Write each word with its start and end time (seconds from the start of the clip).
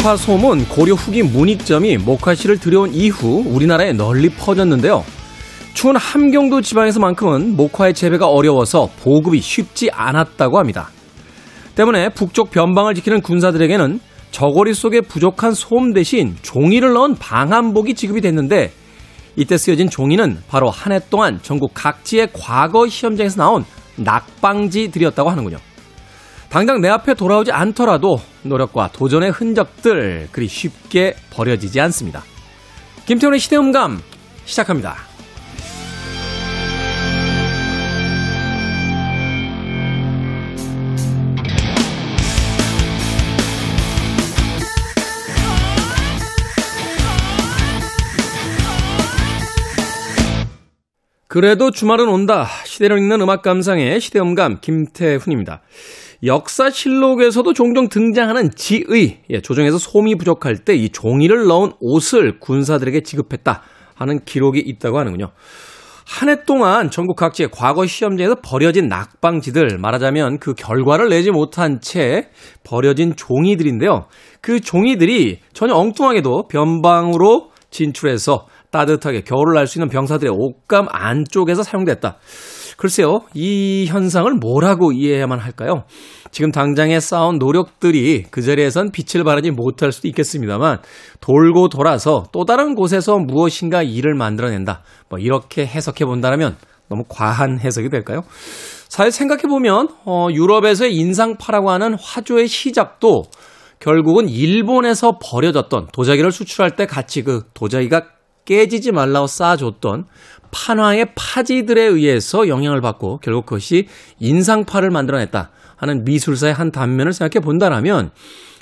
목화솜은 0.00 0.68
고려 0.68 0.94
후기 0.94 1.22
문익점이 1.22 1.98
목화씨를 1.98 2.58
들여온 2.58 2.94
이후 2.94 3.44
우리나라에 3.46 3.92
널리 3.92 4.30
퍼졌는데요. 4.30 5.04
추운 5.74 5.94
함경도 5.96 6.62
지방에서만큼은 6.62 7.54
목화의 7.54 7.92
재배가 7.92 8.26
어려워서 8.26 8.88
보급이 9.02 9.40
쉽지 9.40 9.90
않았다고 9.90 10.58
합니다. 10.58 10.88
때문에 11.74 12.08
북쪽 12.10 12.50
변방을 12.50 12.94
지키는 12.94 13.20
군사들에게는 13.20 14.00
저고리 14.30 14.72
속에 14.72 15.02
부족한 15.02 15.52
솜 15.52 15.92
대신 15.92 16.34
종이를 16.40 16.94
넣은 16.94 17.16
방한복이 17.16 17.94
지급이 17.94 18.22
됐는데 18.22 18.72
이때 19.36 19.58
쓰여진 19.58 19.90
종이는 19.90 20.38
바로 20.48 20.70
한 20.70 20.92
해 20.92 21.00
동안 21.10 21.40
전국 21.42 21.72
각지의 21.74 22.30
과거 22.32 22.88
시험장에서 22.88 23.36
나온 23.36 23.64
낙방지들이었다고 23.96 25.28
하는군요. 25.28 25.58
당장 26.50 26.80
내 26.80 26.88
앞에 26.88 27.14
돌아오지 27.14 27.52
않더라도 27.52 28.20
노력과 28.42 28.90
도전의 28.92 29.30
흔적들 29.30 30.28
그리 30.32 30.48
쉽게 30.48 31.14
버려지지 31.30 31.80
않습니다. 31.80 32.24
김태훈의 33.06 33.38
시대음감 33.38 34.00
시작합니다. 34.46 34.96
그래도 51.28 51.70
주말은 51.70 52.08
온다. 52.08 52.48
시대를 52.64 52.98
읽는 52.98 53.20
음악 53.20 53.42
감상의 53.42 54.00
시대음감 54.00 54.58
김태훈입니다. 54.60 55.62
역사실록에서도 56.22 57.52
종종 57.54 57.88
등장하는 57.88 58.50
지의, 58.54 59.20
예, 59.30 59.40
조정에서 59.40 59.78
솜이 59.78 60.16
부족할 60.16 60.58
때 60.64 60.74
이 60.76 60.88
종이를 60.90 61.46
넣은 61.46 61.72
옷을 61.80 62.38
군사들에게 62.40 63.02
지급했다 63.02 63.62
하는 63.94 64.20
기록이 64.24 64.60
있다고 64.60 64.98
하는군요. 64.98 65.30
한 66.06 66.28
해 66.28 66.44
동안 66.44 66.90
전국 66.90 67.14
각지의 67.16 67.50
과거 67.52 67.86
시험장에서 67.86 68.36
버려진 68.42 68.88
낙방지들, 68.88 69.78
말하자면 69.78 70.38
그 70.40 70.54
결과를 70.54 71.08
내지 71.08 71.30
못한 71.30 71.80
채 71.80 72.30
버려진 72.64 73.14
종이들인데요. 73.14 74.06
그 74.40 74.60
종이들이 74.60 75.38
전혀 75.52 75.74
엉뚱하게도 75.74 76.48
변방으로 76.48 77.50
진출해서 77.70 78.46
따뜻하게 78.70 79.22
겨울을 79.22 79.54
날 79.54 79.66
수 79.68 79.78
있는 79.78 79.88
병사들의 79.88 80.32
옷감 80.36 80.88
안쪽에서 80.90 81.62
사용됐다. 81.62 82.18
글쎄요, 82.80 83.20
이 83.34 83.84
현상을 83.88 84.32
뭐라고 84.36 84.92
이해해야만 84.92 85.38
할까요? 85.38 85.84
지금 86.30 86.50
당장에 86.50 86.98
쌓은 86.98 87.36
노력들이 87.38 88.24
그 88.30 88.40
자리에선 88.40 88.90
빛을 88.90 89.22
발하지 89.22 89.50
못할 89.50 89.92
수도 89.92 90.08
있겠습니다만, 90.08 90.78
돌고 91.20 91.68
돌아서 91.68 92.24
또 92.32 92.46
다른 92.46 92.74
곳에서 92.74 93.18
무엇인가 93.18 93.82
일을 93.82 94.14
만들어낸다. 94.14 94.82
뭐, 95.10 95.18
이렇게 95.18 95.66
해석해 95.66 96.06
본다면 96.06 96.56
너무 96.88 97.02
과한 97.06 97.60
해석이 97.60 97.90
될까요? 97.90 98.22
사실 98.88 99.12
생각해 99.12 99.42
보면, 99.42 99.88
어, 100.06 100.28
유럽에서의 100.32 100.94
인상파라고 100.94 101.70
하는 101.70 101.96
화조의 102.00 102.48
시작도 102.48 103.24
결국은 103.78 104.26
일본에서 104.30 105.18
버려졌던 105.22 105.88
도자기를 105.92 106.32
수출할 106.32 106.76
때 106.76 106.86
같이 106.86 107.24
그 107.24 107.42
도자기가 107.52 108.06
깨지지 108.46 108.90
말라고 108.90 109.26
쌓아줬던 109.26 110.06
판화의 110.52 111.12
파지들에 111.14 111.82
의해서 111.82 112.48
영향을 112.48 112.80
받고 112.80 113.18
결국 113.18 113.46
그것이 113.46 113.86
인상파를 114.18 114.90
만들어냈다 114.90 115.50
하는 115.76 116.04
미술사의 116.04 116.52
한 116.52 116.70
단면을 116.70 117.12
생각해 117.12 117.44
본다라면 117.44 118.10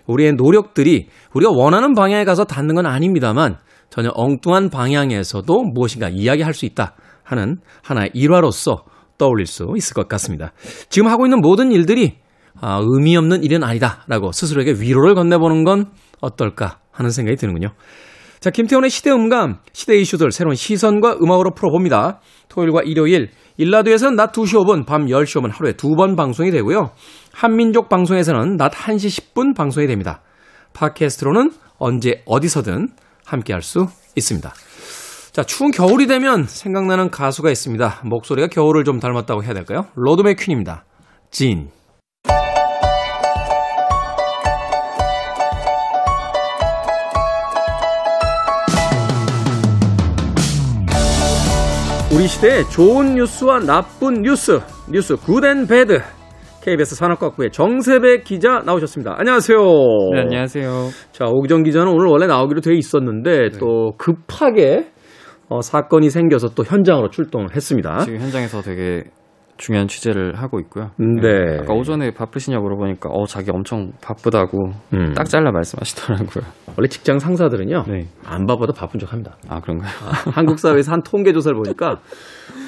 우리의 0.06 0.32
노력들이 0.34 1.08
우리가 1.34 1.52
원하는 1.52 1.94
방향에 1.94 2.24
가서 2.24 2.44
닿는 2.44 2.74
건 2.74 2.86
아닙니다만 2.86 3.56
전혀 3.90 4.10
엉뚱한 4.14 4.70
방향에서도 4.70 5.62
무엇인가 5.64 6.08
이야기할 6.08 6.54
수 6.54 6.66
있다 6.66 6.94
하는 7.22 7.58
하나의 7.82 8.10
일화로서 8.14 8.84
떠올릴 9.18 9.46
수 9.46 9.66
있을 9.76 9.94
것 9.94 10.08
같습니다. 10.08 10.52
지금 10.88 11.08
하고 11.08 11.26
있는 11.26 11.40
모든 11.40 11.72
일들이 11.72 12.16
아, 12.60 12.80
의미 12.82 13.16
없는 13.16 13.44
일은 13.44 13.62
아니다라고 13.62 14.32
스스로에게 14.32 14.80
위로를 14.80 15.14
건네보는 15.14 15.64
건 15.64 15.86
어떨까 16.20 16.78
하는 16.90 17.10
생각이 17.10 17.36
드는군요. 17.36 17.68
자, 18.40 18.50
김태훈의 18.50 18.88
시대 18.90 19.10
음감, 19.10 19.58
시대 19.72 19.96
이슈들 19.96 20.30
새로운 20.30 20.54
시선과 20.54 21.16
음악으로 21.20 21.50
풀어봅니다. 21.54 22.20
토요일과 22.48 22.82
일요일, 22.84 23.30
일라디오에서는 23.56 24.14
낮 24.14 24.32
2시 24.32 24.54
5분, 24.64 24.86
밤 24.86 25.06
10시 25.06 25.40
5분 25.40 25.50
하루에 25.52 25.72
두 25.72 25.96
번 25.96 26.14
방송이 26.14 26.50
되고요. 26.52 26.92
한민족 27.32 27.88
방송에서는 27.88 28.56
낮 28.56 28.72
1시 28.72 29.34
10분 29.34 29.56
방송이 29.56 29.88
됩니다. 29.88 30.22
팟캐스트로는 30.74 31.50
언제 31.78 32.22
어디서든 32.26 32.88
함께 33.26 33.52
할 33.52 33.62
수 33.62 33.86
있습니다. 34.14 34.52
자, 35.32 35.42
추운 35.42 35.70
겨울이 35.70 36.06
되면 36.06 36.44
생각나는 36.44 37.10
가수가 37.10 37.50
있습니다. 37.50 38.02
목소리가 38.04 38.46
겨울을 38.48 38.84
좀 38.84 39.00
닮았다고 39.00 39.42
해야 39.44 39.54
될까요? 39.54 39.86
로드 39.94 40.22
맥 40.22 40.36
퀸입니다. 40.38 40.84
진. 41.30 41.68
우리 52.18 52.26
시대의 52.26 52.64
좋은 52.64 53.14
뉴스와 53.14 53.60
나쁜 53.60 54.22
뉴스, 54.22 54.58
뉴스 54.90 55.14
good 55.14 55.45
and 55.45 55.68
bad. 55.68 56.00
KBS 56.64 56.96
산업과학부의 56.96 57.52
정세배 57.52 58.22
기자 58.22 58.58
나오셨습니다. 58.66 59.14
안녕하세요. 59.16 59.58
네, 60.14 60.20
안녕하세요. 60.22 60.88
자, 61.12 61.26
오기정 61.26 61.62
기자는 61.62 61.92
오늘 61.92 62.08
원래 62.08 62.26
나오기로 62.26 62.60
되어 62.60 62.72
있었는데 62.72 63.50
네. 63.50 63.58
또 63.60 63.92
급하게 63.98 64.88
어, 65.48 65.60
사건이 65.60 66.10
생겨서 66.10 66.56
또 66.56 66.64
현장으로 66.64 67.10
출동을 67.10 67.54
했습니다. 67.54 68.00
지금 68.00 68.18
현장에서 68.18 68.62
되게 68.62 69.04
중요한 69.58 69.88
취재를 69.88 70.36
하고 70.36 70.58
있고요. 70.60 70.90
네. 70.96 71.58
아까 71.60 71.74
오전에 71.74 72.12
바쁘시냐 72.12 72.58
물어보니까 72.58 73.10
어 73.10 73.26
자기 73.26 73.50
엄청 73.50 73.92
바쁘다고 74.00 74.70
음. 74.94 75.12
딱 75.14 75.28
잘라 75.28 75.50
말씀하시더라고요. 75.52 76.44
원래 76.76 76.88
직장 76.88 77.18
상사들은요. 77.18 77.84
네. 77.88 78.06
안 78.24 78.46
바빠도 78.46 78.72
바쁜 78.72 78.98
척 79.00 79.12
합니다. 79.12 79.36
아 79.48 79.60
그런가요? 79.60 79.90
한국 80.32 80.58
사회에서 80.58 80.92
한 80.92 81.02
통계 81.02 81.32
조사를 81.32 81.56
보니까 81.56 81.98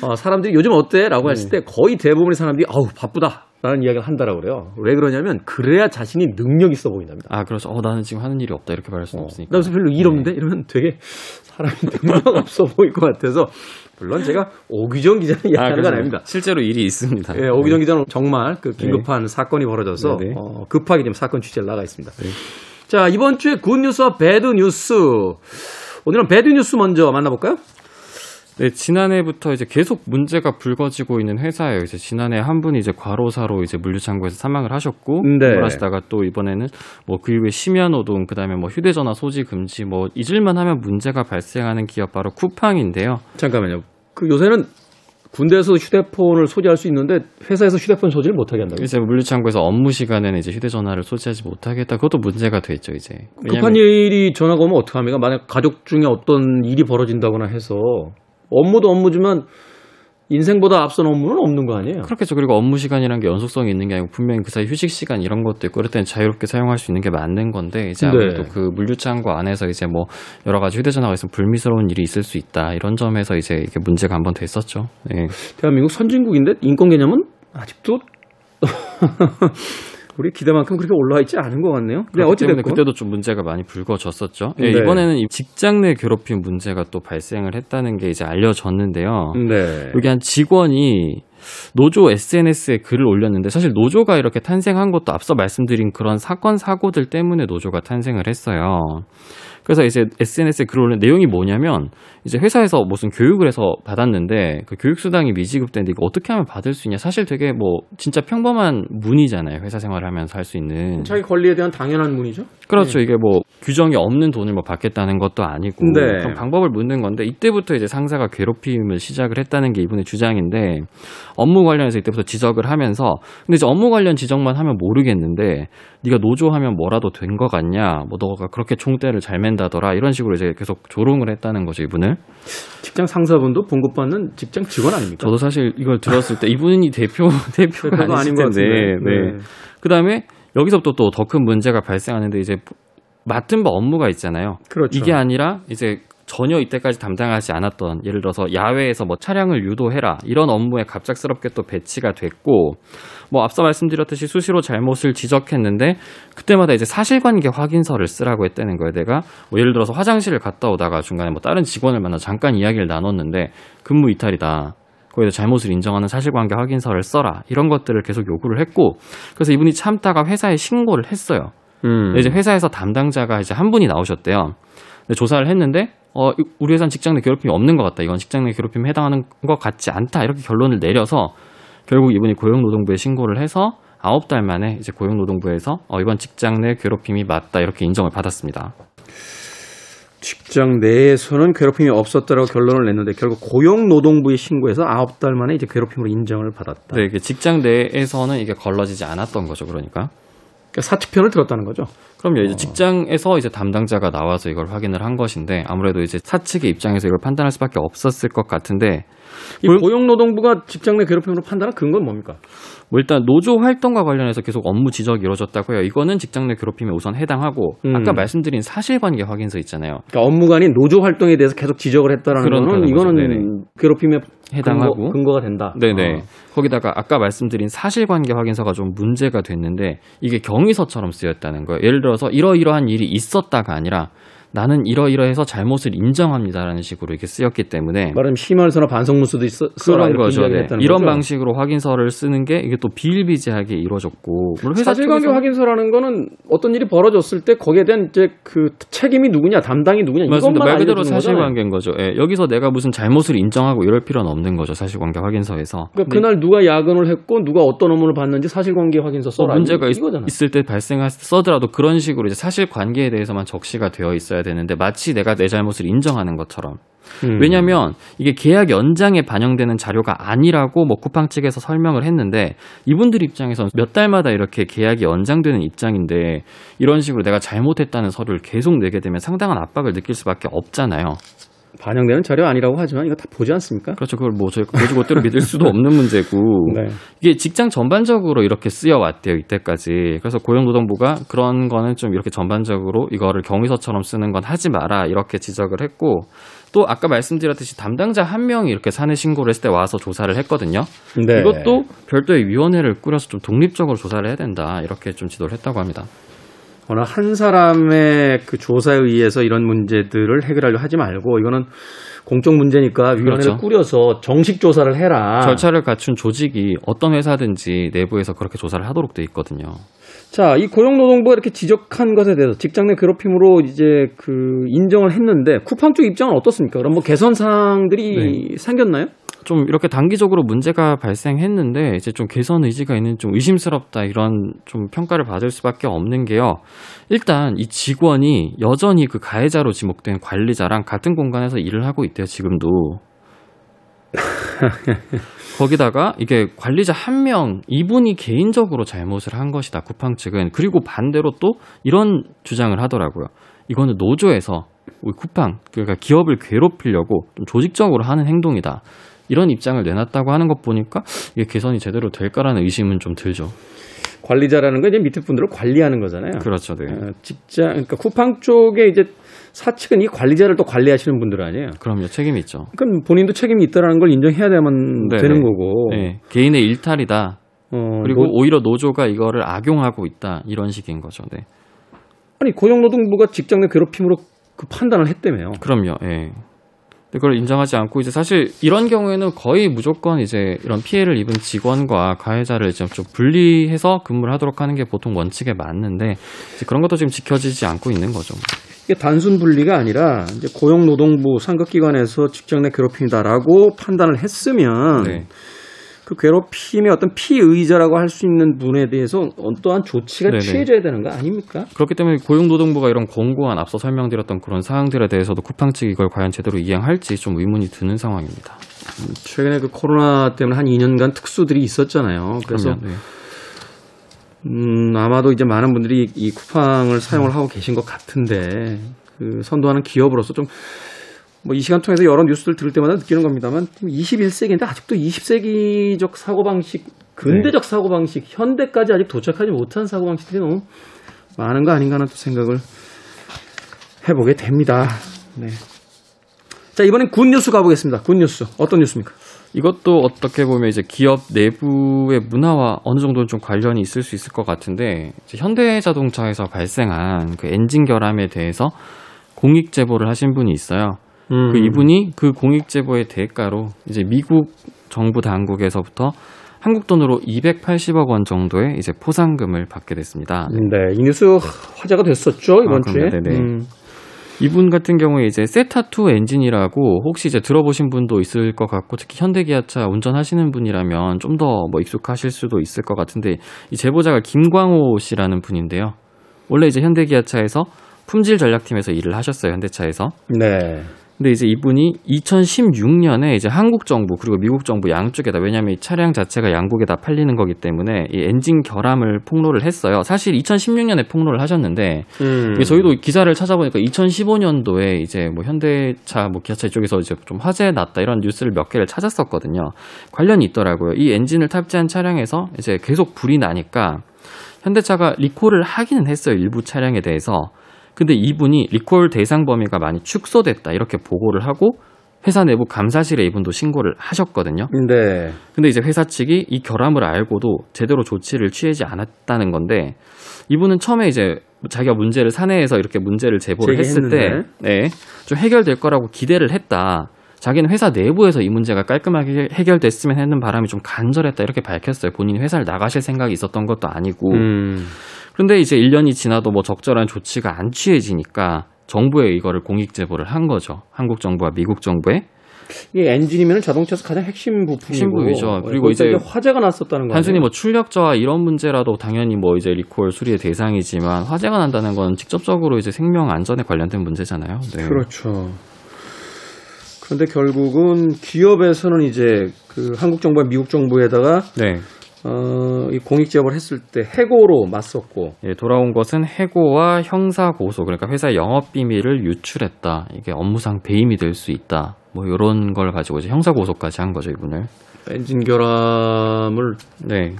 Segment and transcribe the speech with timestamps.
[0.02, 3.46] 어, 사람들이 요즘 어때?라고 했을 때 거의 대부분의 사람들이 아우 바쁘다.
[3.62, 4.72] 라는 이야기를 한다라고 그래요.
[4.78, 7.28] 왜 그러냐면 그래야 자신이 능력 있어 보인답니다.
[7.31, 7.69] 아 그렇죠.
[7.69, 9.50] 어 나는 지금 하는 일이 없다 이렇게 말할 수는 어, 없으니까.
[9.53, 13.49] 나 요새 별로 일 없는데 이러면 되게 사람이 능력 없어 보일 것 같아서
[13.99, 15.94] 물론 제가 오기정 기자는 이야기하는 건 그렇죠.
[15.94, 16.20] 아닙니다.
[16.25, 17.37] 실제로 일이 있습니다.
[17.38, 20.34] 예, 오기정 기자는 정말 그 긴급한 사건이 벌어져서 네, 네.
[20.38, 22.10] 어, 급하게 지금 사건 취재를 나가 있습니다.
[22.88, 24.94] 자 이번 주에 good 뉴스와 bad 뉴스
[26.06, 27.56] 오늘은 bad 뉴스 먼저 만나볼까요?
[28.60, 31.78] 네, 지난해부터 이제 계속 문제가 불거지고 있는 회사예요.
[31.78, 35.49] 이제 지난해 한 분이 이제 과로사로 이제 물류창고에서 사망을 하셨고, 네.
[35.49, 36.67] 그걸 하시다가 또 이번에는
[37.06, 41.87] 뭐 그 이후에 심야노동, 그 다음에 뭐 휴대전화 소지 금지, 뭐 잊을만 하면 문제가 발생하는
[41.87, 43.20] 기업 바로 쿠팡인데요.
[43.37, 43.81] 잠깐만요.
[44.14, 44.64] 그 요새는
[45.32, 48.84] 군대에서 휴대폰을 소지할 수 있는데 회사에서 휴대폰 소지를 못하게 한다고요?
[48.84, 51.96] 이제 물류창고에서 업무 시간에는 이제 휴대전화를 소지하지 못하겠다.
[51.96, 53.29] 그것도 문제가 됐죠, 이제.
[53.49, 55.19] 급한 일이 전화가 오면 어떡합니까?
[55.19, 57.76] 만약 가족 중에 어떤 일이 벌어진다거나 해서
[58.50, 59.44] 업무도 업무지만
[60.32, 62.02] 인생보다 앞선 업무는 없는 거 아니에요?
[62.02, 62.37] 그렇겠죠.
[62.37, 65.67] 그리고 업무 시간이란 게 연속성이 있는 게 아니고 분명히 그 사이 휴식 시간 이런 것도
[65.67, 68.49] 있고 그럴 때는 자유롭게 사용할 수 있는 게 맞는 건데 이제 아무래도 네.
[68.49, 70.05] 그 물류창고 안에서 이제 뭐
[70.47, 74.32] 여러 가지 휴대전화가 있으면 불미스러운 일이 있을 수 있다 이런 점에서 이제 이게 문제가 한번
[74.35, 74.87] 됐었죠.
[75.12, 75.26] 예.
[75.56, 77.99] 대한민국 선진국인데 인권 개념은 아직도
[80.20, 82.00] 우리 기대만큼 그렇게 올라와 있지 않은 것 같네요.
[82.00, 82.62] 네, 그렇기 때문에 어찌됐건.
[82.75, 84.52] 그때도 좀 문제가 많이 불거졌었죠.
[84.58, 84.78] 예, 네.
[84.78, 89.32] 이번에는 이 직장 내 괴롭힘 문제가 또 발생을 했다는 게 이제 알려졌는데요.
[89.49, 89.93] 네.
[89.96, 91.22] 여기 한 직원이
[91.75, 97.46] 노조 SNS에 글을 올렸는데 사실 노조가 이렇게 탄생한 것도 앞서 말씀드린 그런 사건 사고들 때문에
[97.46, 99.00] 노조가 탄생을 했어요.
[99.64, 101.90] 그래서 이제 SNS에 글 올린 내용이 뭐냐면
[102.24, 106.88] 이제 회사에서 무슨 교육을 해서 받았는데 그 교육 수당이 미지급된데 이거 어떻게 하면 받을 수
[106.88, 106.96] 있냐?
[106.98, 109.60] 사실 되게 뭐 진짜 평범한 문의잖아요.
[109.62, 111.04] 회사 생활을 하면서 할 수 있는.
[111.04, 112.42] 자기 권리에 대한 당연한 문이죠.
[112.66, 112.98] 그렇죠.
[112.98, 116.00] 이게 뭐 규정이 없는 돈을 뭐 받겠다는 것도 아니고 네.
[116.18, 120.80] 그런 방법을 묻는 건데 이때부터 이제 상사가 괴롭힘을 시작을 했다는 게 이분의 주장인데
[121.36, 123.16] 업무 관련해서 이때부터 지적을 하면서
[123.46, 125.66] 근데 이제 업무 관련 지적만 하면 모르겠는데
[126.02, 128.05] 네가 노조하면 뭐라도 된 거 같냐?
[128.08, 132.17] 뭐 너가 그렇게 총대를 잘 맨다더라 이런 식으로 이제 계속 조롱을 했다는 거죠 이분을.
[132.82, 135.19] 직장 상사분도 봉급받는 직장 직원 아닙니까?
[135.19, 138.94] 저도 사실 이걸 들었을 때 이분이 대표 대표가 아닌 것 텐데.
[138.94, 139.11] 같은데.
[139.11, 139.32] 네.
[139.32, 139.38] 네.
[139.81, 140.26] 그다음에
[140.56, 142.56] 여기서부터 또 더 큰 문제가 발생하는데 이제
[143.25, 144.58] 맡은 바 업무가 있잖아요.
[144.70, 144.99] 그렇죠.
[144.99, 146.00] 이게 아니라 이제
[146.31, 152.12] 전혀 이때까지 담당하지 않았던 예를 들어서 야외에서 뭐 차량을 유도해라 이런 업무에 갑작스럽게 또 배치가
[152.12, 152.75] 됐고
[153.32, 155.97] 뭐 앞서 말씀드렸듯이 수시로 잘못을 지적했는데
[156.37, 158.93] 그때마다 이제 사실관계 확인서를 쓰라고 했다는 거예요.
[158.93, 163.50] 내가 뭐 예를 들어서 화장실을 갔다 오다가 중간에 뭐 다른 직원을 만나 잠깐 이야기를 나눴는데
[163.82, 164.77] 근무 이탈이다.
[165.12, 168.99] 거기서 잘못을 인정하는 사실관계 확인서를 써라 이런 것들을 계속 요구를 했고
[169.35, 171.50] 그래서 이분이 참다가 회사에 신고를 했어요.
[171.85, 172.15] 음.
[172.17, 174.55] 이제 회사에서 담당자가 이제 한 분이 나오셨대요.
[175.17, 178.02] 조사를 했는데 어 이- 우리 회사는 직장 내 괴롭힘이 없는 것 같다.
[178.02, 180.24] 이건 직장 내 괴롭힘에 해당하는 것 같지 않다.
[180.24, 181.34] 이렇게 결론을 내려서
[181.86, 187.24] 결국 이분이 고용노동부에 신고를 해서 아홉 달 만에 이제 고용노동부에서 어 이건 직장 내 괴롭힘이
[187.24, 188.72] 맞다 이렇게 인정을 받았습니다.
[190.20, 196.50] 직장 내에서는 괴롭힘이 없었다라고 결론을 냈는데 결국 고용노동부에 신고해서 아홉 달 만에 이제 괴롭힘으로 인정을
[196.52, 196.94] 받았다.
[196.96, 199.64] 네, 직장 내에서는 이게 걸러지지 않았던 거죠.
[199.64, 200.10] 그러니까.
[200.72, 201.84] 그러니까 사측편을 들었다는 거죠.
[202.20, 202.43] 그럼요.
[202.43, 207.50] 이제 직장에서 이제 담당자가 나와서 이걸 확인을 한 것인데 아무래도 이제 사측의 입장에서 이걸 판단할
[207.50, 209.05] 수밖에 없었을 것 같은데
[209.62, 212.37] 이 고용- 고용노동부가 직장 내 괴롭힘으로 판단한 근거는 뭡니까?
[212.90, 215.82] 뭐 일단 노조 활동과 관련해서 계속 업무 지적이 이루어졌다고 해요.
[215.82, 217.96] 이거는 직장 내 괴롭힘에 우선 해당하고 음.
[217.96, 220.00] 아까 말씀드린 사실관계 확인서 있잖아요.
[220.11, 222.88] 그러니까 아닌 노조 활동에 대해서 계속 지적을 했다라는 거는.
[222.88, 223.44] 이거는 네네.
[223.78, 224.19] 괴롭힘에
[224.55, 225.11] 해당하고.
[225.11, 225.75] 근거, 가 된다.
[225.79, 226.14] 네네.
[226.14, 226.23] 어.
[226.55, 231.81] 거기다가 아까 말씀드린 사실관계 확인서가 좀 문제가 됐는데 이게 경위서처럼 쓰였다는 거예요.
[231.82, 234.08] 예를 들어서 이러이러한 일이 있었다가 아니라
[234.52, 240.43] 나는 이러이러해서 잘못을 인정합니다라는 식으로 이렇게 쓰였기 때문에 말하자면 심할서나 반성문서도 있어 그런 거죠.
[240.49, 240.67] 네.
[240.81, 241.06] 이런 거죠.
[241.06, 247.55] 방식으로 확인서를 쓰는 게 이게 또 비일비재하게 이루어졌고 사실관계 확인서라는 거는 어떤 일이 벌어졌을 때
[247.55, 250.64] 거기에 대한 이제 그 책임이 누구냐, 담당이 누구냐 맞습니다.
[250.64, 251.03] 말 그대로.
[251.03, 251.93] 사실관계인 거죠.
[251.99, 254.75] 예, 여기서 내가 무슨 잘못을 인정하고 이럴 필요는 없는 거죠.
[254.75, 255.88] 사실관계 확인서에서.
[255.93, 259.91] 그러니까 그날 누가 야근을 했고 누가 어떤 업무를 받는지 사실관계 확인서 뭐 써라 문제가 이-
[259.91, 260.26] 있, 이거잖아.
[260.43, 265.34] 을때 발생할 때 써더라도 그런 식으로 이제 사실관계에 대해서만 적시가 되어 있어야 되는데 마치 내가
[265.34, 266.76] 내 잘못을 인정하는 것처럼.
[267.25, 267.40] 음.
[267.40, 272.54] 왜냐하면 이게 계약 연장에 반영되는 자료가 아니라고 뭐 쿠팡 측에서 설명을 했는데
[272.87, 276.42] 이분들 입장에서 몇 달마다 이렇게 계약이 연장되는 입장인데
[276.78, 281.14] 이런 식으로 내가 잘못했다는 서류를 계속 내게 되면 상당한 압박을 느낄 수밖에 없잖아요.
[281.81, 283.94] 반영되는 자료 아니라고 하지만 이거 다 보지 않습니까?
[283.94, 284.17] 그렇죠.
[284.17, 286.38] 그걸 뭐 저희가 보지고대로 믿을 수도 없는 문제고
[286.75, 286.87] 네.
[287.20, 290.19] 이게 직장 전반적으로 이렇게 쓰여 왔대요 이때까지.
[290.20, 295.81] 그래서 고용노동부가 그런 거는 좀 이렇게 전반적으로 이거를 경위서처럼 쓰는 건 하지 마라 이렇게 지적을
[295.81, 296.22] 했고
[296.72, 300.82] 또 아까 말씀드렸듯이 담당자 한 명이 이렇게 사내 신고를 했을 때 와서 조사를 했거든요.
[301.27, 301.41] 네.
[301.41, 306.05] 이것도 별도의 위원회를 꾸려서 좀 독립적으로 조사를 해야 된다 이렇게 좀 지도를 했다고 합니다.
[306.91, 311.67] 어느 한 사람의 그 조사에 의해서 이런 문제들을 해결하려 하지 말고 이거는
[312.25, 313.56] 공적 문제니까 위원회를 그렇죠.
[313.59, 315.41] 꾸려서 정식 조사를 해라.
[315.41, 319.75] 절차를 갖춘 조직이 어떤 회사든지 내부에서 그렇게 조사를 하도록 돼 있거든요.
[320.32, 325.94] 자, 이 고용노동부가 이렇게 지적한 것에 대해서 직장 내 괴롭힘으로 이제 그 인정을 했는데 쿠팡
[325.94, 326.81] 쪽 입장은 어떻습니까?
[326.81, 329.06] 그럼 뭐 개선 사항들이 생겼나요?
[329.44, 335.25] 좀 이렇게 단기적으로 문제가 발생했는데 이제 좀 개선 의지가 있는 좀 의심스럽다 이런 좀 평가를
[335.25, 336.56] 받을 수밖에 없는 게요.
[337.09, 342.27] 일단 이 직원이 여전히 그 가해자로 지목된 관리자랑 같은 공간에서 일을 하고 있대요.
[342.27, 343.01] 지금도.
[345.59, 349.81] 거기다가 이게 관리자 한 명 이분이 개인적으로 잘못을 한 것이다.
[349.81, 351.55] 쿠팡 측은 그리고 반대로 또
[351.85, 353.27] 이런 주장을 하더라고요.
[353.69, 354.67] 이거는 노조에서
[355.03, 358.82] 우리 쿠팡 그러니까 기업을 괴롭히려고 좀 조직적으로 하는 행동이다.
[359.31, 361.03] 이런 입장을 내놨다고 하는 것 보니까
[361.37, 363.49] 이게 개선이 제대로 될까라는 의심은 좀 들죠.
[364.22, 366.32] 관리자라는 건 이제 밑에 분들을 관리하는 거잖아요.
[366.43, 366.84] 그렇죠, 네.
[366.93, 369.05] 어, 직장, 그러니까 쿠팡 쪽에 이제
[369.53, 371.70] 사측은 이 관리자를 또 관리하시는 분들 아니에요.
[371.81, 372.67] 그럼요, 책임이 있죠.
[372.77, 375.22] 그러니까 본인도 책임이 있다라는 걸 인정해야만 네네.
[375.22, 375.89] 되는 거고.
[375.91, 377.39] 네, 개인의 일탈이다.
[377.72, 380.43] 어, 그리고 노- 오히려 노조가 이거를 악용하고 있다.
[380.46, 381.22] 이런 식인 거죠.
[381.32, 381.46] 네.
[382.41, 384.17] 아니 고용노동부가 직장 내 괴롭힘으로
[384.56, 385.53] 그 판단을 했다며요.
[385.60, 385.94] 그럼요.
[386.05, 386.31] 예.
[387.12, 392.69] 그걸 인정하지 않고 이제 사실 이런 경우에는 거의 무조건 이제 이런 피해를 입은 직원과 가해자를
[392.69, 396.17] 이제 좀 분리해서 근무를 하도록 하는 게 보통 원칙에 맞는데
[396.67, 398.34] 그런 것도 지금 지켜지지 않고 있는 거죠.
[398.84, 405.26] 이게 단순 분리가 아니라 이제 고용노동부 상급기관에서 직장 내 괴롭힘이다라고 판단을 했으면 네.
[406.10, 410.40] 그 괴롭힘의 어떤 피의자라고 할 수 있는 분에 대해서 어떠한 조치가 네네.
[410.40, 411.64] 취해져야 되는 거 아닙니까?
[411.76, 416.58] 그렇기 때문에 고용노동부가 이런 권고안 앞서 설명드렸던 그런 사항들에 대해서도 쿠팡 측이 이걸 과연 제대로
[416.58, 418.56] 이행할지 좀 의문이 드는 상황입니다.
[419.22, 422.40] 최근에 그 코로나 때문에 한 2년간 특수들이 있었잖아요.
[422.48, 422.94] 그래서 그러면, 네.
[424.46, 428.81] 음, 아마도 이제 많은 분들이 이 쿠팡을 사용을 하고 계신 것 같은데
[429.19, 430.46] 그 선도하는 기업으로서 좀
[431.43, 437.65] 뭐 이 시간 통해서 여러 뉴스들 들을 때마다 느끼는 겁니다만 21세기인데 아직도 20세기적 사고방식, 근대적
[437.65, 440.63] 사고방식, 현대까지 아직 도착하지 못한 사고방식들이 너무
[441.39, 442.59] 많은 거 아닌가 하는 또 생각을
[444.09, 444.89] 해보게 됩니다.
[445.37, 445.49] 네.
[446.75, 448.03] 자, 이번엔 굿뉴스 가보겠습니다.
[448.03, 448.44] 굿뉴스.
[448.59, 449.13] 어떤 뉴스입니까?
[449.53, 454.47] 이것도 어떻게 보면 이제 기업 내부의 문화와 어느 정도는 좀 관련이 있을 수 있을 것
[454.47, 458.70] 같은데 현대자동차에서 발생한 그 엔진 결함에 대해서
[459.35, 460.99] 공익 제보를 하신 분이 있어요.
[461.31, 461.53] 음.
[461.53, 464.53] 그 이분이 그 공익 제보의 대가로 이제 미국
[464.89, 466.10] 정부 당국에서부터
[466.60, 470.49] 한국 돈으로 280억 원 정도의 이제 포상금을 받게 됐습니다.
[470.53, 473.08] 네, 이 뉴스 화제가 됐었죠 이번 아, 주에.
[473.08, 473.39] 네네.
[473.39, 473.60] 음.
[474.43, 479.87] 이분 같은 경우에 이제 세타2 엔진이라고 혹시 이제 들어보신 분도 있을 것 같고 특히 현대기아차
[479.87, 483.37] 운전하시는 분이라면 좀 더 뭐 익숙하실 수도 있을 것 같은데
[483.70, 485.93] 이 제보자가 김광호 씨라는 분인데요.
[486.49, 487.65] 원래 이제 현대기아차에서
[488.06, 489.53] 품질 전략팀에서 일을 하셨어요.
[489.53, 490.08] 현대차에서.
[490.29, 490.82] 네.
[491.20, 496.50] 근데 이제 이분이 2016년에 이제 한국 정부 그리고 미국 정부 양쪽에다 왜냐하면 이 차량 자체가
[496.50, 500.03] 양국에 다 팔리는 거기 때문에 이 엔진 결함을 폭로를 했어요.
[500.03, 502.55] 사실 2016년에 폭로를 하셨는데 음.
[502.62, 508.20] 저희도 기사를 찾아보니까 2015년도에 이제 뭐 현대차, 뭐 기아차 이쪽에서 이제 좀 화제 났다 이런
[508.20, 509.72] 뉴스를 몇 개를 찾았었거든요.
[510.12, 510.94] 관련이 있더라고요.
[510.94, 513.98] 이 엔진을 탑재한 차량에서 이제 계속 불이 나니까
[514.62, 516.35] 현대차가 리콜을 하기는 했어요.
[516.37, 517.50] 일부 차량에 대해서.
[517.94, 521.73] 근데 이분이 리콜 대상 범위가 많이 축소됐다 이렇게 보고를 하고
[522.27, 524.68] 회사 내부 감사실에 이분도 신고를 하셨거든요.
[524.87, 525.33] 네.
[525.55, 529.94] 근데 이제 회사 측이 이 결함을 알고도 제대로 조치를 취하지 않았다는 건데
[530.49, 531.37] 이분은 처음에 이제
[531.68, 534.49] 자기가 문제를 사내에서 이렇게 문제를 제보를 했을 때 제기했는데.
[534.61, 534.88] 네,
[535.27, 537.11] 좀 해결될 거라고 기대를 했다.
[537.40, 542.12] 자기는 회사 내부에서 이 문제가 깔끔하게 해결됐으면 하는 바람이 좀 간절했다 이렇게 밝혔어요.
[542.12, 544.35] 본인이 회사를 나가실 생각이 있었던 것도 아니고.
[544.35, 544.87] 음.
[545.33, 550.83] 그런데 이제 1년이 지나도 뭐 적절한 조치가 안 취해지니까 정부에 이거를 공익 제보를 한 거죠.
[550.90, 552.25] 한국 정부와 미국 정부에.
[552.94, 555.62] 이 엔진이면 자동차에서 가장 핵심 부품이고 핵심 부위죠.
[555.66, 557.40] 그리고 이제 화재가 났었다는 거 단순히?
[557.40, 562.79] 뭐 출력 저하 이런 문제라도 당연히 뭐 이제 리콜 수리의 대상이지만 화재가 난다는 건 직접적으로
[562.79, 564.61] 이제 생명 안전에 관련된 문제잖아요.
[564.77, 564.88] 네.
[564.88, 565.51] 그렇죠.
[567.03, 571.81] 그런데 결국은 기업에서는 이제 그 한국 정부와 미국 정부에다가 네.
[572.24, 578.09] 어, 이 공익 제보를 했을 때 해고로 맞섰고 예, 돌아온 것은 해고와 형사 고소 그러니까
[578.09, 580.09] 회사의 영업 비밀을 유출했다.
[580.14, 581.96] 이게 업무상 배임이 될 수 있다.
[582.12, 584.64] 뭐 이런 걸 가지고 이제 형사 고소까지 한 거죠, 이분을.
[585.11, 586.74] 엔진 결함을
[587.07, 587.35] 네.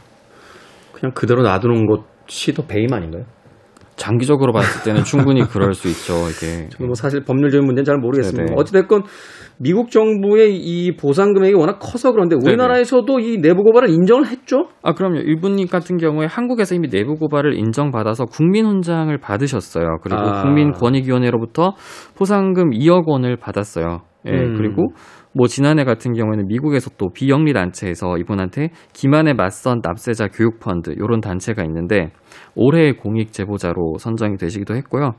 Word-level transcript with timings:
그냥 0.93 1.13
그대로 1.15 1.43
놔두는 1.43 1.87
것이 1.87 2.55
더 2.55 2.65
배임 2.67 2.93
아닌가요? 2.93 3.25
장기적으로 4.01 4.53
봤을 4.55 4.83
때는 4.83 5.05
충분히 5.05 5.43
그럴 5.43 5.75
수 5.75 5.89
있죠. 5.89 6.15
이게. 6.31 6.69
저는 6.71 6.87
뭐 6.87 6.95
사실 6.95 7.23
법률적인 7.23 7.67
문제는 7.67 7.85
잘 7.85 7.99
모르겠습니다. 7.99 8.47
네네. 8.47 8.55
어찌됐건 8.59 9.03
미국 9.59 9.91
정부의 9.91 10.57
이 10.57 10.97
보상 10.97 11.35
금액이 11.35 11.55
워낙 11.55 11.79
커서 11.79 12.13
그런데 12.13 12.35
우리나라에서도 12.35 13.21
이 13.21 13.37
내부 13.37 13.63
고발을 13.63 13.91
인정을 13.91 14.27
했죠? 14.27 14.69
아, 14.83 14.95
그럼요. 14.95 15.19
이분 15.21 15.67
같은 15.67 15.99
경우에 15.99 16.27
한국에서 16.27 16.75
이미 16.75 16.89
내부 16.89 17.17
고발을 17.17 17.59
인정받아서 17.59 18.25
국민 18.25 18.65
훈장을 18.65 19.17
받으셨어요. 19.19 19.99
그리고 20.03 20.21
아. 20.21 20.43
국민권익위원회로부터 20.45 21.75
포상금 22.17 22.71
2억 22.71 23.07
원을 23.07 23.37
받았어요. 23.37 24.01
예, 24.27 24.31
음. 24.33 24.55
그리고 24.57 24.93
뭐 25.33 25.47
지난해 25.47 25.85
같은 25.85 26.13
경우에는 26.13 26.47
미국에서 26.49 26.91
또 26.99 27.11
비영리 27.11 27.53
단체에서 27.53 28.19
이분한테 28.19 28.71
기만에 28.93 29.33
맞선 29.33 29.81
납세자 29.83 30.29
교육 30.29 30.59
펀드 30.59 30.95
요런 30.99 31.21
단체가 31.21 31.63
있는데 31.65 32.11
올해의 32.57 32.95
공익 32.95 33.33
제보자로 33.33 33.99
선정이 33.99 34.37
되시기도 34.37 34.75
했고요. 34.75 35.13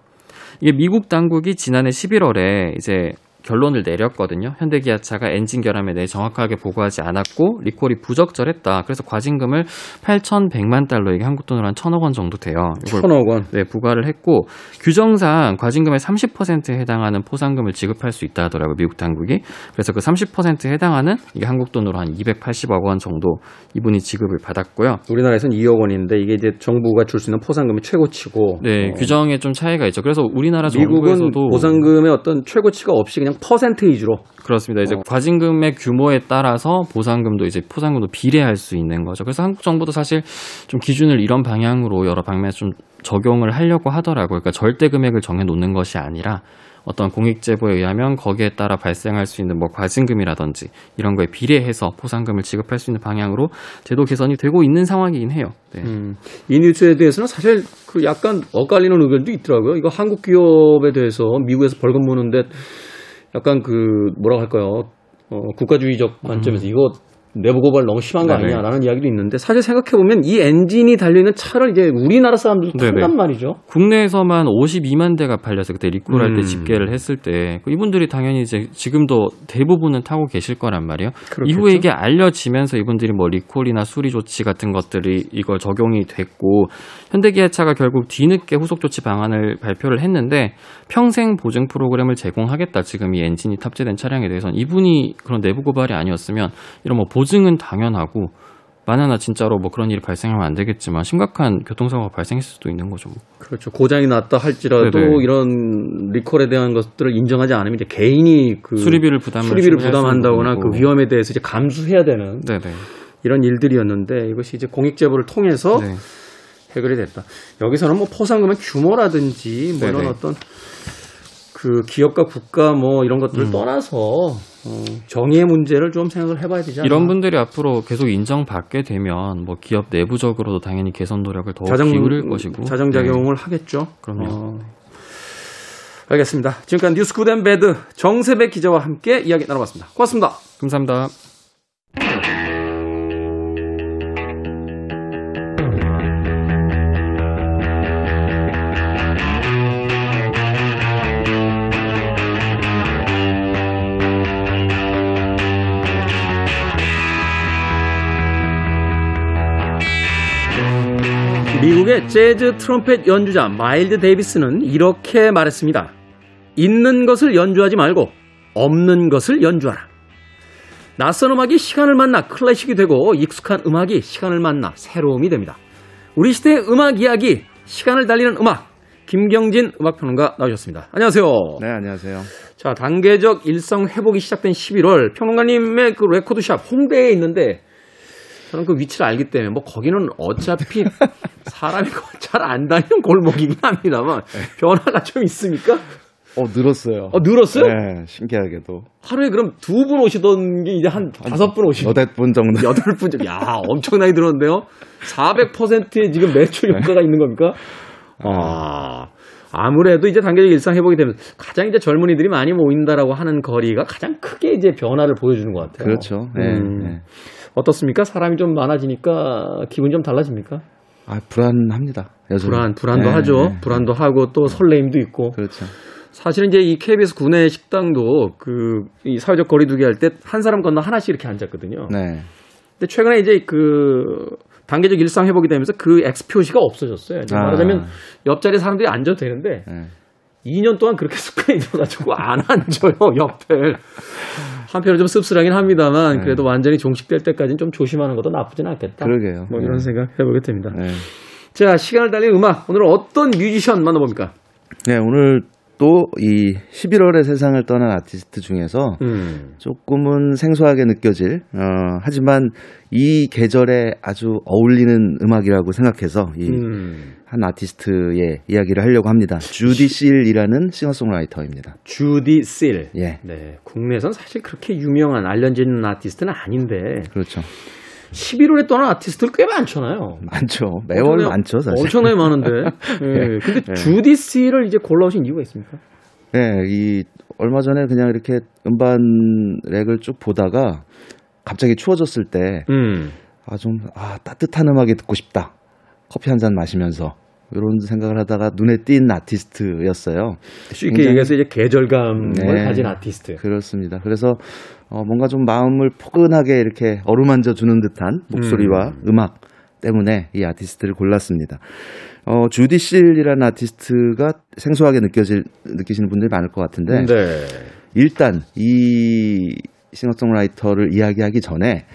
이게 0.60 0.74
미국 0.74 1.08
당국이 1.08 1.56
지난해 1.56 1.90
11월에 1.90 2.76
이제 2.76 3.12
결론을 3.44 3.84
내렸거든요. 3.86 4.56
현대기아차가 4.60 5.30
엔진 5.30 5.62
결함에 5.62 5.94
대해 5.94 6.06
정확하게 6.06 6.58
보고하지 6.58 7.02
않았고 7.02 7.62
리콜이 7.64 8.02
부적절했다. 8.02 8.82
그래서 8.84 9.04
과징금을 9.04 9.64
8,100만 10.04 10.88
달러 10.88 11.14
이게 11.14 11.24
한국 11.24 11.46
돈으로 11.46 11.68
한 11.68 11.74
1,000억 11.74 12.02
원 12.02 12.12
정도 12.12 12.38
돼요. 12.38 12.74
이걸 12.88 13.02
천억 13.02 13.28
원. 13.28 13.46
네, 13.52 13.64
부과를 13.64 14.06
했고 14.08 14.48
규정상 14.82 15.56
과징금의 15.58 16.00
30%에 16.00 16.78
해당하는 16.78 17.24
포상금을 17.24 17.72
지급할 17.72 18.12
수 18.12 18.26
있다 18.26 18.44
하더라고요. 18.44 18.76
미국 18.76 18.98
당국이. 18.98 19.40
그래서 19.74 19.94
그 19.94 20.00
30%에 20.00 20.72
해당하는 20.72 21.16
이게 21.34 21.46
한국 21.46 21.72
돈으로 21.72 21.98
한 21.98 22.14
280억 22.14 22.84
원 22.84 23.00
정도 23.00 23.38
이분이 23.74 24.00
지급을 24.00 24.40
받았고요. 24.44 24.98
우리나라에서는 25.10 25.56
2억 25.58 25.80
원인데 25.80 26.20
이게 26.20 26.34
이제 26.34 26.52
정부가 26.60 27.06
줄 27.06 27.22
수 27.22 27.30
있는 27.30 27.40
포상금이 27.40 27.82
최고치고 27.82 28.60
네, 28.64 28.90
어, 28.90 28.94
규정에 28.96 29.38
좀 29.38 29.54
차이가 29.54 29.86
있죠. 29.88 30.02
그래서 30.02 30.24
우리나라 30.24 30.68
미국은 30.76 31.16
정부에서도 31.18 31.50
보상금의 31.50 32.12
어떤 32.12 32.44
최고치가 32.44 32.92
없이 32.94 33.20
그냥 33.20 33.31
퍼센테이지로 33.40 34.18
그렇습니다. 34.44 34.82
이제 34.82 34.96
어. 34.96 35.02
과징금의 35.06 35.76
규모에 35.76 36.20
따라서 36.28 36.82
보상금도 36.94 37.46
이제 37.46 37.62
포상금도 37.68 38.08
비례할 38.12 38.56
수 38.56 38.76
있는 38.76 39.04
거죠. 39.06 39.24
그래서 39.24 39.44
한국 39.44 39.62
정부도 39.62 39.92
사실 39.92 40.24
좀 40.68 40.80
기준을 40.80 41.20
이런 41.20 41.44
방향으로 41.44 42.06
여러 42.06 42.22
방면에서 42.22 42.58
좀 42.58 42.70
적용을 43.04 43.52
하려고 43.52 43.90
하더라고요. 43.90 44.40
그러니까 44.40 44.52
절대 44.52 44.90
금액을 44.90 45.22
정해 45.22 45.44
놓는 45.44 45.74
것이 45.74 45.98
아니라 45.98 46.42
어떤 46.84 47.10
공익 47.10 47.44
제보에 47.44 47.76
의하면 47.76 48.16
거기에 48.16 48.56
따라 48.56 48.76
발생할 48.76 49.28
수 49.28 49.42
있는 49.42 49.60
뭐 49.60 49.70
과징금이라든지 49.70 50.70
이런 50.98 51.16
거에 51.16 51.28
비례해서 51.28 51.92
포상금을 51.96 52.42
지급할 52.42 52.80
수 52.80 52.90
있는 52.90 53.00
방향으로 53.02 53.50
제도 53.84 54.04
개선이 54.04 54.36
되고 54.36 54.64
있는 54.64 54.86
상황이긴 54.86 55.30
해요. 55.32 55.46
네. 55.76 55.84
음, 55.84 56.16
이 56.50 56.60
뉴스에 56.60 56.96
대해서는 56.96 57.28
사실 57.28 57.64
그 57.86 58.04
약간 58.04 58.42
엇갈리는 58.52 59.00
의견도 59.00 59.32
있더라고요. 59.32 59.76
이거 59.76 59.90
한국 59.90 60.24
기업에 60.24 60.92
대해서 60.92 61.24
미국에서 61.46 61.78
벌금 61.80 62.02
무는데 62.02 62.46
약간 63.36 63.62
그 63.62 64.12
뭐라고 64.18 64.42
할까요? 64.42 64.90
어, 65.30 65.42
국가주의적 65.56 66.22
관점에서 66.22 66.66
이거 66.66 66.92
내부 67.34 67.62
고발 67.62 67.86
너무 67.86 68.02
심한 68.02 68.28
거 68.28 68.34
음. 68.34 68.38
네네. 68.38 68.54
아니냐라는 68.54 68.84
이야기도 68.84 69.08
있는데 69.08 69.38
사실 69.38 69.62
생각해 69.62 69.92
보면 69.92 70.24
이 70.24 70.40
엔진이 70.40 70.98
달려 70.98 71.20
있는 71.20 71.34
차를 71.36 71.72
이제 71.72 71.90
우리나라 71.90 72.36
사람들도. 72.36 72.78
탄단 72.78 73.16
말이죠. 73.16 73.56
국내에서만 73.68 74.46
52만 74.48 75.18
대가 75.18 75.38
팔려서 75.38 75.74
그때 75.74 75.90
리콜할 75.90 76.32
음. 76.32 76.36
때 76.36 76.42
집계를 76.42 76.92
했을 76.92 77.18
때그 77.18 77.72
이분들이 77.72 78.08
당연히 78.08 78.42
이제 78.42 78.68
지금도 78.72 79.30
대부분은 79.48 80.04
타고 80.04 80.26
계실 80.26 80.60
거란 80.60 80.86
말이에요. 80.86 81.12
그렇겠죠. 81.32 81.46
이후에 81.46 81.74
이게 81.74 81.90
알려지면서 81.90 82.78
이분들이 82.78 83.14
뭐 83.14 83.28
리콜이나 83.30 83.84
수리 83.84 84.10
조치 84.10 84.44
같은 84.44 84.72
것들이 84.72 85.26
이걸 85.32 85.60
적용이 85.60 86.06
됐고 86.06 86.68
현대기아차가 87.12 87.74
결국 87.74 88.08
뒤늦게 88.08 88.56
후속 88.58 88.82
조치 88.82 89.02
방안을 89.02 89.58
발표를 89.62 90.02
했는데 90.02 90.54
평생 90.90 91.38
보증 91.38 91.68
프로그램을 91.68 92.16
제공하겠다. 92.16 92.82
지금 92.82 93.16
이 93.16 93.22
엔진이 93.22 93.58
탑재된 93.58 93.96
차량에 93.96 94.28
대해서는 94.28 94.56
이분이 94.56 95.16
그런 95.24 95.42
내부 95.42 95.62
고발이 95.64 95.94
아니었으면 95.94 96.50
이런 96.84 96.98
뭐 96.98 97.06
보증은 97.22 97.58
당연하고 97.58 98.32
만약나 98.88 99.18
진짜로 99.18 99.60
뭐 99.60 99.70
그런 99.70 99.92
일이 99.92 100.02
발생하면 100.02 100.44
안 100.44 100.56
되겠지만 100.56 101.04
심각한 101.04 101.64
교통사고가 101.64 102.10
발생했을 102.10 102.56
수도 102.56 102.68
있는 102.68 102.90
거죠. 102.90 103.12
그렇죠. 103.38 103.70
고장이 103.70 104.08
났다 104.08 104.38
할지라도 104.38 104.90
네네. 104.90 105.18
이런 105.22 106.10
리콜에 106.14 106.50
대한 106.50 106.74
것들을 106.74 107.16
인정하지 107.16 107.54
않으면 107.54 107.76
이제 107.76 107.86
개인이 107.88 108.56
그 108.64 108.78
수리비를 108.78 109.20
부담을 109.20 109.48
수리비를 109.48 109.78
부담한다거나. 109.78 110.56
그 110.56 110.76
위험에 110.76 111.08
대해서 111.08 111.32
이제 111.32 111.40
감수해야 111.40 112.04
되는 112.04 112.42
네네. 112.42 112.74
이런 113.24 113.44
일들이었는데 113.44 114.30
이것이 114.30 114.58
이제 114.58 114.66
공익 114.66 114.98
제보를 114.98 115.26
통해서 115.28 115.78
네. 115.80 115.94
해결이 116.76 116.96
됐다. 116.96 117.24
여기서는 117.62 117.98
뭐 117.98 118.08
포상금의 118.08 118.56
규모라든지 118.60 119.78
뭐 119.80 119.88
이런 119.88 120.02
네네. 120.02 120.08
어떤 120.10 120.34
그 121.54 121.82
기업과 121.88 122.24
국가 122.24 122.74
뭐 122.74 123.06
이런 123.06 123.20
것들을 123.20 123.46
음. 123.46 123.52
떠나서 123.52 123.98
어, 123.98 124.51
정의의 125.08 125.46
문제를 125.46 125.92
좀 125.92 126.10
생각을 126.10 126.42
해봐야 126.44 126.62
되지 126.62 126.82
않나. 126.82 126.86
이런 126.86 127.08
분들이 127.08 127.38
앞으로 127.38 127.82
계속 127.82 128.10
인정받게 128.10 128.84
되면 128.84 129.44
뭐 129.46 129.56
기업 129.60 129.86
내부적으로도 129.92 130.60
당연히 130.60 130.92
개선 130.92 131.24
노력을 131.24 131.52
더욱 131.54 131.68
자정 131.68 131.92
기울일 131.92 132.30
것이고 132.30 132.64
자정작용을 132.64 133.36
하겠죠. 133.36 133.88
그럼요. 134.02 134.26
어, 134.30 134.60
알겠습니다. 136.10 136.58
지금까지 136.66 136.96
뉴스 136.96 137.14
Good 137.14 137.31
and 137.31 137.44
Bad 137.44 137.76
정세배 137.96 138.50
기자와 138.50 138.80
함께 138.80 139.20
이야기 139.20 139.46
나눠봤습니다. 139.48 139.92
고맙습니다. 139.94 140.30
네. 140.30 140.60
감사합니다. 140.60 141.08
미국의 161.92 162.08
재즈 162.08 162.58
트럼펫 162.58 163.08
연주자 163.08 163.50
마일스 163.50 164.00
데이비스는 164.00 164.62
이렇게 164.62 165.30
말했습니다. 165.32 165.92
있는 166.56 167.06
것을 167.06 167.36
연주하지 167.36 167.76
말고 167.76 168.10
없는 168.54 169.10
것을 169.10 169.42
연주하라. 169.42 169.90
낯선 170.98 171.32
음악이 171.32 171.58
시간을 171.58 171.96
만나 171.96 172.28
클래식이 172.28 172.76
되고 172.76 173.14
익숙한 173.14 173.64
음악이 173.66 174.02
시간을 174.02 174.40
만나 174.40 174.72
새로움이 174.76 175.30
됩니다. 175.30 175.58
우리 176.16 176.32
시대의 176.32 176.70
음악 176.70 177.02
이야기, 177.02 177.44
시간을 177.66 178.08
달리는 178.08 178.38
음악, 178.40 178.70
김경진 179.08 179.74
음악평론가 179.80 180.38
나오셨습니다. 180.40 180.88
안녕하세요. 180.92 181.26
네, 181.60 181.68
안녕하세요. 181.68 182.22
자, 182.56 182.74
단계적 182.74 183.46
일상 183.46 183.88
회복이 183.88 184.20
시작된 184.20 184.54
11월 184.54 185.14
평론가님의 185.14 185.96
그 185.96 186.06
레코드샵 186.06 186.72
홍대에 186.72 187.12
있는데 187.12 187.64
저는 188.52 188.66
그 188.66 188.76
위치를 188.78 189.06
알기 189.06 189.30
때문에 189.30 189.50
뭐 189.52 189.64
거기는 189.64 190.10
어차피 190.18 190.84
사람이 191.46 191.90
잘 192.20 192.42
안 192.42 192.68
다니는 192.68 193.02
골목이긴 193.02 193.56
합니다만 193.62 194.22
변화가 194.60 195.04
좀 195.04 195.24
있습니까? 195.24 195.74
어, 196.38 196.44
늘었어요. 196.56 197.10
어, 197.14 197.20
늘었어요? 197.22 197.64
네, 197.66 198.06
신기하게도. 198.06 198.84
하루에 199.04 199.30
그럼 199.30 199.52
두 199.62 199.86
분 199.86 200.00
오시던 200.00 200.64
게 200.64 200.72
이제 200.74 200.88
한 200.88 201.12
다섯 201.12 201.54
분 201.54 201.66
오시고 201.68 201.90
여덟 201.90 202.06
분 202.14 202.32
정도. 202.34 202.60
여덟 202.68 202.96
분 202.98 203.10
좀, 203.12 203.26
야, 203.26 203.38
엄청나게 203.68 204.14
늘었는데요? 204.14 204.64
400%의 205.02 206.12
지금 206.14 206.34
매출 206.34 206.70
효과가 206.76 207.02
있는 207.02 207.20
겁니까? 207.20 207.54
아, 208.24 208.30
아 208.30 209.08
무래도 209.72 210.08
이제 210.08 210.22
단계적 210.22 210.52
일상 210.52 210.76
회복이 210.76 210.96
되면 210.96 211.16
가장 211.38 211.68
이제 211.68 211.80
젊은이들이 211.80 212.30
많이 212.30 212.54
모인다라고 212.54 213.14
하는 213.14 213.42
거리가 213.42 213.84
가장 213.84 214.18
크게 214.20 214.54
이제 214.54 214.72
변화를 214.72 215.16
보여주는 215.16 215.52
것 215.54 215.62
같아요. 215.72 215.86
그렇죠. 215.86 216.30
네, 216.36 216.58
음. 216.58 216.78
네. 216.84 217.02
어떻습니까? 217.56 218.04
사람이 218.04 218.38
좀 218.38 218.54
많아지니까 218.54 219.66
기분이 219.70 219.92
좀 219.92 220.02
달라집니까? 220.02 220.62
아, 221.08 221.20
불안합니다. 221.30 222.10
여전히. 222.32 222.50
불안, 222.52 222.74
불안도 222.76 223.04
네, 223.10 223.14
하죠. 223.16 223.34
네. 223.50 223.58
불안도 223.62 223.92
하고 223.94 224.32
또 224.32 224.46
설레임도 224.46 225.00
있고. 225.00 225.32
그렇죠. 225.32 225.66
사실은 226.12 226.50
이제 226.50 226.60
이 226.60 226.78
KBS 226.78 227.16
구내 227.16 227.48
식당도 227.50 228.36
그 228.38 228.84
이 229.04 229.18
사회적 229.18 229.48
거리두기 229.48 229.84
할 229.84 229.96
때 229.96 230.10
한 230.24 230.42
사람 230.42 230.62
건너 230.62 230.80
하나씩 230.82 231.10
이렇게 231.10 231.28
앉았거든요. 231.28 231.88
네. 231.92 232.20
근데 232.80 232.88
최근에 232.88 233.20
이제 233.20 233.40
그 233.46 234.28
단계적 234.72 235.02
일상 235.02 235.28
회복이 235.28 235.50
되면서 235.50 235.74
그 235.78 236.02
X 236.02 236.30
표시가 236.30 236.58
없어졌어요. 236.62 237.24
아. 237.34 237.36
말하자면 237.36 237.88
옆자리 238.26 238.58
사람들이 238.58 238.88
앉아도 238.88 239.18
되는데 239.18 239.66
네. 239.68 239.88
2년 240.46 240.80
동안 240.80 240.96
그렇게 240.96 241.18
습관이 241.20 241.60
들어가지고 241.60 242.14
안 242.14 242.40
앉아요 242.40 242.94
옆에. 243.18 243.74
한편으로 244.72 244.98
좀 244.98 245.08
씁쓸하긴 245.08 245.52
합니다만 245.52 246.20
네. 246.20 246.24
그래도 246.24 246.46
완전히 246.46 246.78
종식될 246.78 247.20
때까지는 247.20 247.58
좀 247.58 247.72
조심하는 247.72 248.16
것도 248.16 248.30
나쁘진 248.30 248.66
않겠다. 248.66 249.06
그러게요. 249.06 249.48
뭐 249.50 249.60
네. 249.60 249.66
이런 249.66 249.80
생각 249.80 250.18
해보게 250.18 250.40
됩니다. 250.40 250.72
네. 250.74 250.88
자 251.52 251.76
시간을 251.76 252.10
달린 252.10 252.34
음악 252.34 252.70
오늘은 252.70 252.88
어떤 252.88 253.32
뮤지션 253.32 253.84
만나봅니까? 253.84 254.32
네, 254.88 254.98
오늘 254.98 255.42
또 255.82 256.12
이 256.20 256.54
11월의 256.72 257.24
세상을 257.24 257.66
떠난 257.66 257.90
아티스트 257.90 258.40
중에서 258.42 258.98
음. 259.02 259.56
조금은 259.58 260.36
생소하게 260.36 260.86
느껴질, 260.86 261.42
어, 261.56 261.98
하지만 262.04 262.52
이 262.92 263.28
계절에 263.28 263.96
아주 264.04 264.42
어울리는 264.46 265.18
음악이라고 265.24 265.72
생각해서 265.72 266.32
이 266.38 266.50
음. 266.52 267.16
한 267.26 267.44
아티스트의 267.44 268.42
이야기를 268.48 268.84
하려고 268.84 269.10
합니다. 269.10 269.40
주디 269.40 269.88
실이라는 269.88 270.70
싱어송라이터입니다. 270.72 271.78
주디 271.84 272.44
실. 272.44 272.90
예. 272.96 273.18
네, 273.24 273.58
국내에선 273.64 274.12
사실 274.12 274.44
그렇게 274.44 274.78
유명한 274.78 275.26
알려진 275.26 275.84
아티스트는 275.84 276.32
아닌데 276.32 277.02
그렇죠. 277.12 277.42
11월에 278.12 278.68
떠난 278.68 278.90
아티스트들 278.92 279.30
꽤 279.36 279.46
많잖아요. 279.46 280.20
많죠. 280.32 280.82
매월 280.88 281.18
엄청나게- 281.20 281.30
많죠, 281.30 281.60
사실. 281.60 281.80
엄청나게 281.84 282.16
많은데. 282.16 282.50
예. 283.04 283.40
근데 283.40 283.62
네. 283.62 283.74
주디 283.74 284.16
씨를 284.16 284.66
이제 284.66 284.78
골라오신 284.78 285.26
이유가 285.26 285.42
있습니까? 285.42 285.78
네, 286.34 286.64
이 286.68 287.04
얼마 287.38 287.62
전에 287.62 287.86
그냥 287.88 288.10
이렇게 288.10 288.40
음반 288.68 289.00
렉을 289.66 290.00
쭉 290.00 290.20
보다가 290.20 290.84
갑자기 291.44 291.76
추워졌을 291.76 292.26
때 292.26 292.64
음. 292.70 293.10
아 293.46 293.58
좀 293.58 293.80
아 293.96 294.18
따뜻한 294.24 294.68
음악이 294.68 294.96
듣고 294.96 295.14
싶다. 295.16 295.54
커피 296.10 296.30
한 296.30 296.38
잔 296.38 296.54
마시면서 296.54 297.16
이런 297.54 297.80
생각을 297.86 298.18
하다가 298.20 298.52
눈에 298.56 298.78
띈 298.86 299.10
아티스트였어요. 299.12 300.36
쉽게 300.72 300.90
굉장히- 300.90 301.08
얘기해서 301.10 301.34
이제 301.34 301.46
계절감을 301.50 302.32
네. 302.34 302.64
가진 302.64 302.86
아티스트. 302.86 303.36
그렇습니다. 303.36 304.00
그래서 304.04 304.36
어, 304.92 305.04
뭔가 305.06 305.28
좀 305.28 305.46
마음을 305.46 305.90
포근하게 305.98 306.60
이렇게 306.60 307.02
어루만져 307.06 307.54
주는 307.54 307.80
듯한 307.80 308.22
목소리와 308.30 308.94
음. 309.08 309.20
악 309.20 309.40
때문에 309.82 310.30
이 310.36 310.44
아티스트를 310.44 310.94
골랐습니다. 310.94 311.58
어, 312.26 312.50
주디 312.50 312.78
실이라는 312.78 313.42
아티스트가 313.42 314.34
생소하게 314.58 315.00
느껴질 315.00 315.44
느끼시는 315.66 316.10
분들이 316.10 316.30
많을 316.30 316.50
것 316.50 316.62
같은데 316.62 317.06
네. 317.06 317.46
일단 317.96 318.42
이 318.56 319.56
싱어송라이터를 319.94 320.94
이야기하기 320.94 321.42
전에 321.42 321.86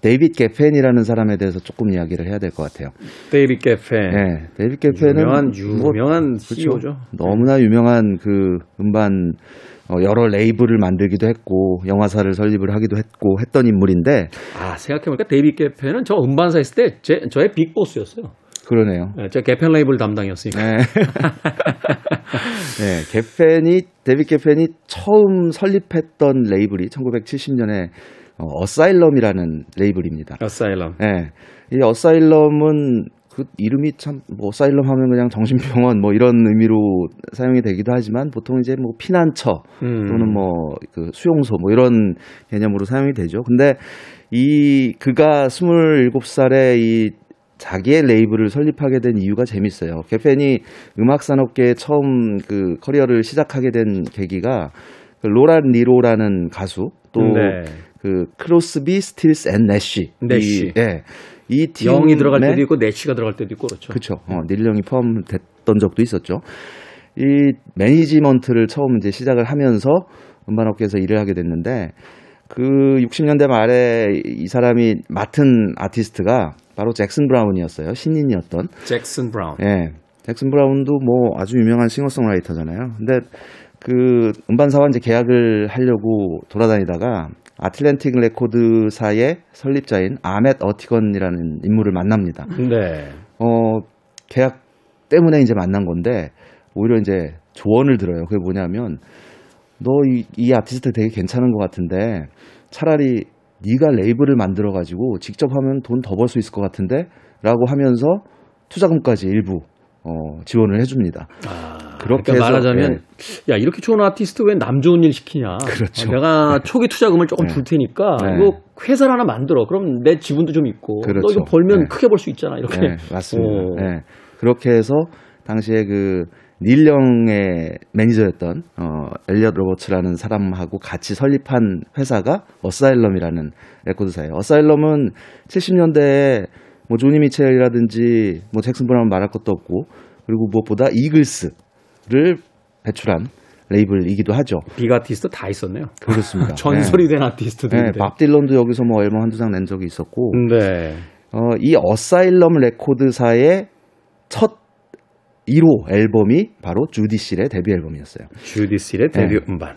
데이빗 0.00 0.36
게펜이라는 0.36 1.02
사람에 1.02 1.36
대해서 1.38 1.58
조금 1.60 1.90
이야기를 1.90 2.26
해야 2.26 2.38
될 2.38 2.50
것 2.50 2.62
같아요. 2.62 2.90
데이빗 3.30 3.58
게펜. 3.58 3.96
네, 3.96 4.46
데이빗 4.56 4.80
게펜은 4.80 5.20
유명한 5.22 5.52
뭐 5.80 5.92
유명한 5.94 6.22
그렇죠. 6.34 6.54
CEO죠. 6.54 6.96
너무나 7.12 7.58
유명한 7.60 8.18
그 8.18 8.58
음반 8.80 9.32
어, 9.32 9.73
여러 10.02 10.26
레이블을 10.26 10.78
만들기도 10.78 11.26
했고 11.26 11.82
영화사를 11.86 12.32
설립을 12.32 12.74
하기도 12.74 12.96
했고 12.96 13.38
했던 13.40 13.66
인물인데 13.66 14.28
아 14.58 14.76
생각해보니까 14.76 15.24
데이빗 15.24 15.54
게펜은 15.54 16.04
저 16.04 16.14
음반사 16.16 16.58
있을 16.60 16.74
때 16.74 16.98
제, 17.02 17.20
저의 17.30 17.52
big 17.52 17.66
boss였어요. 17.66 18.32
그러네요. 18.66 19.12
네, 19.16 19.28
제가 19.28 19.44
게펜 19.44 19.72
레이블 19.72 19.98
담당이었으니까. 19.98 20.58
네. 20.58 20.76
네, 22.80 23.02
게펜이 23.12 23.82
데이빗 24.04 24.28
게펜이 24.28 24.68
처음 24.86 25.50
설립했던 25.50 26.44
레이블이 26.50 26.86
1970년에 26.88 27.90
어, 28.38 28.62
어사일럼이라는 28.62 29.64
레이블입니다. 29.78 30.36
어사일럼. 30.40 30.96
네. 30.98 31.30
이 31.72 31.82
어사일럼은 31.82 33.04
그 33.34 33.44
이름이 33.58 33.92
참 33.98 34.20
뭐 34.38 34.52
사일럼 34.52 34.88
하면 34.88 35.10
그냥 35.10 35.28
정신병원 35.28 36.00
뭐 36.00 36.12
이런 36.12 36.46
의미로 36.46 37.08
사용이 37.32 37.62
되기도 37.62 37.92
하지만 37.94 38.30
보통 38.30 38.60
이제 38.60 38.76
뭐 38.76 38.92
피난처 38.98 39.62
음. 39.82 40.06
또는 40.06 40.32
뭐 40.32 40.74
그 40.92 41.10
수용소 41.12 41.56
뭐 41.60 41.70
이런 41.72 42.14
개념으로 42.50 42.84
사용이 42.84 43.12
되죠. 43.12 43.42
근데 43.42 43.74
이 44.30 44.92
그가 44.98 45.48
27살에 45.48 46.78
이 46.78 47.10
자기의 47.58 48.02
레이블을 48.02 48.48
설립하게 48.48 49.00
된 49.00 49.16
이유가 49.18 49.44
재밌어요. 49.44 50.02
개펜이 50.08 50.58
음악 50.98 51.22
산업계에 51.22 51.74
처음 51.74 52.38
그 52.38 52.76
커리어를 52.80 53.22
시작하게 53.22 53.70
된 53.70 54.02
계기가 54.04 54.70
그 55.20 55.26
로라 55.28 55.70
니로라는 55.72 56.48
가수 56.50 56.90
또 57.12 57.20
네. 57.22 57.62
그 58.00 58.26
크로스비 58.36 59.00
스틸스 59.00 59.48
앤 59.48 59.66
내쉬. 59.66 60.12
이, 60.66 60.72
예. 60.76 61.02
이 61.48 61.66
팀. 61.68 61.90
영이 61.92 62.16
들어갈 62.16 62.40
때도 62.40 62.60
있고 62.62 62.76
내쉬가 62.76 63.14
들어갈 63.14 63.34
때도 63.36 63.54
있고 63.54 63.66
그렇죠. 63.66 63.88
그렇죠. 63.88 64.14
어, 64.26 64.40
닐 64.46 64.62
영이 64.62 64.82
포함됐던 64.82 65.78
적도 65.78 66.02
있었죠. 66.02 66.40
이 67.16 67.52
매니지먼트를 67.76 68.66
처음 68.66 68.96
이제 68.96 69.10
시작을 69.10 69.44
하면서 69.44 69.90
음반업계에서 70.48 70.98
일을 70.98 71.18
하게 71.18 71.34
됐는데 71.34 71.92
그 72.48 72.62
60년대 72.62 73.46
말에 73.46 74.20
이 74.24 74.46
사람이 74.46 74.96
맡은 75.08 75.74
아티스트가 75.76 76.52
바로 76.76 76.92
잭슨 76.92 77.28
브라운이었어요. 77.28 77.94
신인이었던. 77.94 78.68
잭슨 78.84 79.30
브라운. 79.30 79.56
예. 79.62 79.92
잭슨 80.22 80.50
브라운도 80.50 80.92
뭐 81.04 81.38
아주 81.38 81.56
유명한 81.58 81.88
싱어송라이터잖아요. 81.88 82.94
근데 82.98 83.20
그 83.80 84.32
음반사와 84.50 84.88
이제 84.88 84.98
계약을 84.98 85.68
하려고 85.68 86.40
돌아다니다가 86.48 87.28
아틀랜틱 87.58 88.14
레코드사의 88.18 89.38
설립자인 89.52 90.16
아멧 90.22 90.62
어티건이라는 90.62 91.60
인물을 91.64 91.92
만납니다. 91.92 92.46
네. 92.58 93.10
어, 93.38 93.80
계약 94.28 94.60
때문에 95.08 95.40
이제 95.40 95.54
만난 95.54 95.84
건데 95.84 96.30
오히려 96.74 96.98
이제 96.98 97.34
조언을 97.52 97.98
들어요. 97.98 98.24
그게 98.26 98.38
뭐냐면 98.38 98.98
너이 99.78 100.24
이 100.36 100.52
아티스트 100.52 100.92
되게 100.92 101.08
괜찮은 101.08 101.52
것 101.52 101.58
같은데 101.58 102.26
차라리 102.70 103.24
네가 103.62 103.90
레이블을 103.92 104.34
만들어 104.36 104.72
가지고 104.72 105.18
직접 105.20 105.50
하면 105.54 105.80
돈 105.82 106.00
더 106.00 106.16
벌 106.16 106.28
수 106.28 106.38
있을 106.38 106.52
것 106.52 106.60
같은데라고 106.60 107.66
하면서 107.66 108.06
투자금까지 108.68 109.26
일부 109.28 109.60
어, 110.02 110.40
지원을 110.44 110.80
해줍니다. 110.80 111.28
아, 111.46 111.73
그렇게 112.04 112.32
그러니까 112.32 112.50
말하자면 112.50 113.00
야 113.50 113.56
이렇게 113.56 113.80
좋은 113.80 114.00
아티스트 114.00 114.42
왜 114.42 114.54
남 114.56 114.80
좋은 114.80 115.02
일 115.02 115.12
시키냐? 115.12 115.58
그렇죠. 115.66 116.08
어, 116.10 116.14
내가 116.14 116.58
초기 116.64 116.88
투자금을 116.88 117.26
조금 117.26 117.46
네. 117.46 117.54
줄 117.54 117.64
테니까 117.64 118.16
네. 118.22 118.36
이거 118.36 118.58
회사를 118.88 119.12
하나 119.12 119.24
만들어. 119.24 119.66
그럼 119.66 120.02
내 120.02 120.18
지분도 120.18 120.52
좀 120.52 120.66
있고 120.66 121.00
그렇죠. 121.00 121.26
너 121.26 121.32
이거 121.32 121.44
벌면 121.44 121.78
네. 121.80 121.84
크게 121.88 122.08
벌 122.08 122.18
수 122.18 122.30
있잖아. 122.30 122.58
이렇게. 122.58 122.78
네, 122.80 122.96
맞습니다. 123.12 123.48
오. 123.50 123.74
네. 123.76 124.02
그렇게 124.38 124.70
해서 124.70 124.94
당시에 125.46 125.84
그 125.84 126.24
닐령의 126.62 127.78
매니저였던 127.92 128.62
어, 128.78 129.06
엘리엇 129.28 129.54
로버츠라는 129.54 130.14
사람하고 130.16 130.78
같이 130.78 131.14
설립한 131.14 131.82
회사가 131.98 132.44
어사일럼이라는 132.62 133.50
레코드사예요. 133.86 134.32
어사일럼은 134.34 135.10
70년대에 135.48 136.46
뭐 136.88 136.96
조니 136.98 137.18
미첼이라든지 137.18 138.42
뭐 138.52 138.62
잭슨 138.62 138.86
브라운 138.86 139.08
말할 139.08 139.28
것도 139.30 139.50
없고 139.50 139.86
그리고 140.26 140.48
무엇보다 140.48 140.86
이글스 140.92 141.50
를 142.08 142.36
배출한 142.82 143.26
레이블이기도 143.70 144.32
하죠. 144.34 144.60
big 144.76 144.92
아티스트 144.92 145.28
다 145.28 145.48
있었네요. 145.48 145.86
그렇습니다. 146.00 146.52
전설이 146.56 147.08
된 147.08 147.20
네. 147.20 147.24
아티스트들인데. 147.26 147.92
네, 147.92 147.98
밥 147.98 148.16
딜런도 148.18 148.54
여기서 148.54 148.84
뭐 148.84 149.02
앨범 149.02 149.22
한두 149.22 149.36
장 149.38 149.50
낸 149.50 149.64
적이 149.64 149.86
있었고 149.86 150.32
네. 150.50 150.94
어, 151.32 151.56
이 151.60 151.74
어사일럼 151.76 152.58
레코드사의 152.58 153.68
첫 154.28 154.58
1호 155.48 155.90
앨범이 155.90 156.50
바로 156.62 156.86
주디 156.90 157.16
실의 157.16 157.48
데뷔 157.48 157.72
앨범이었어요. 157.72 158.28
주디 158.42 158.78
실의 158.78 159.08
데뷔 159.10 159.34
네. 159.36 159.40
음반. 159.48 159.76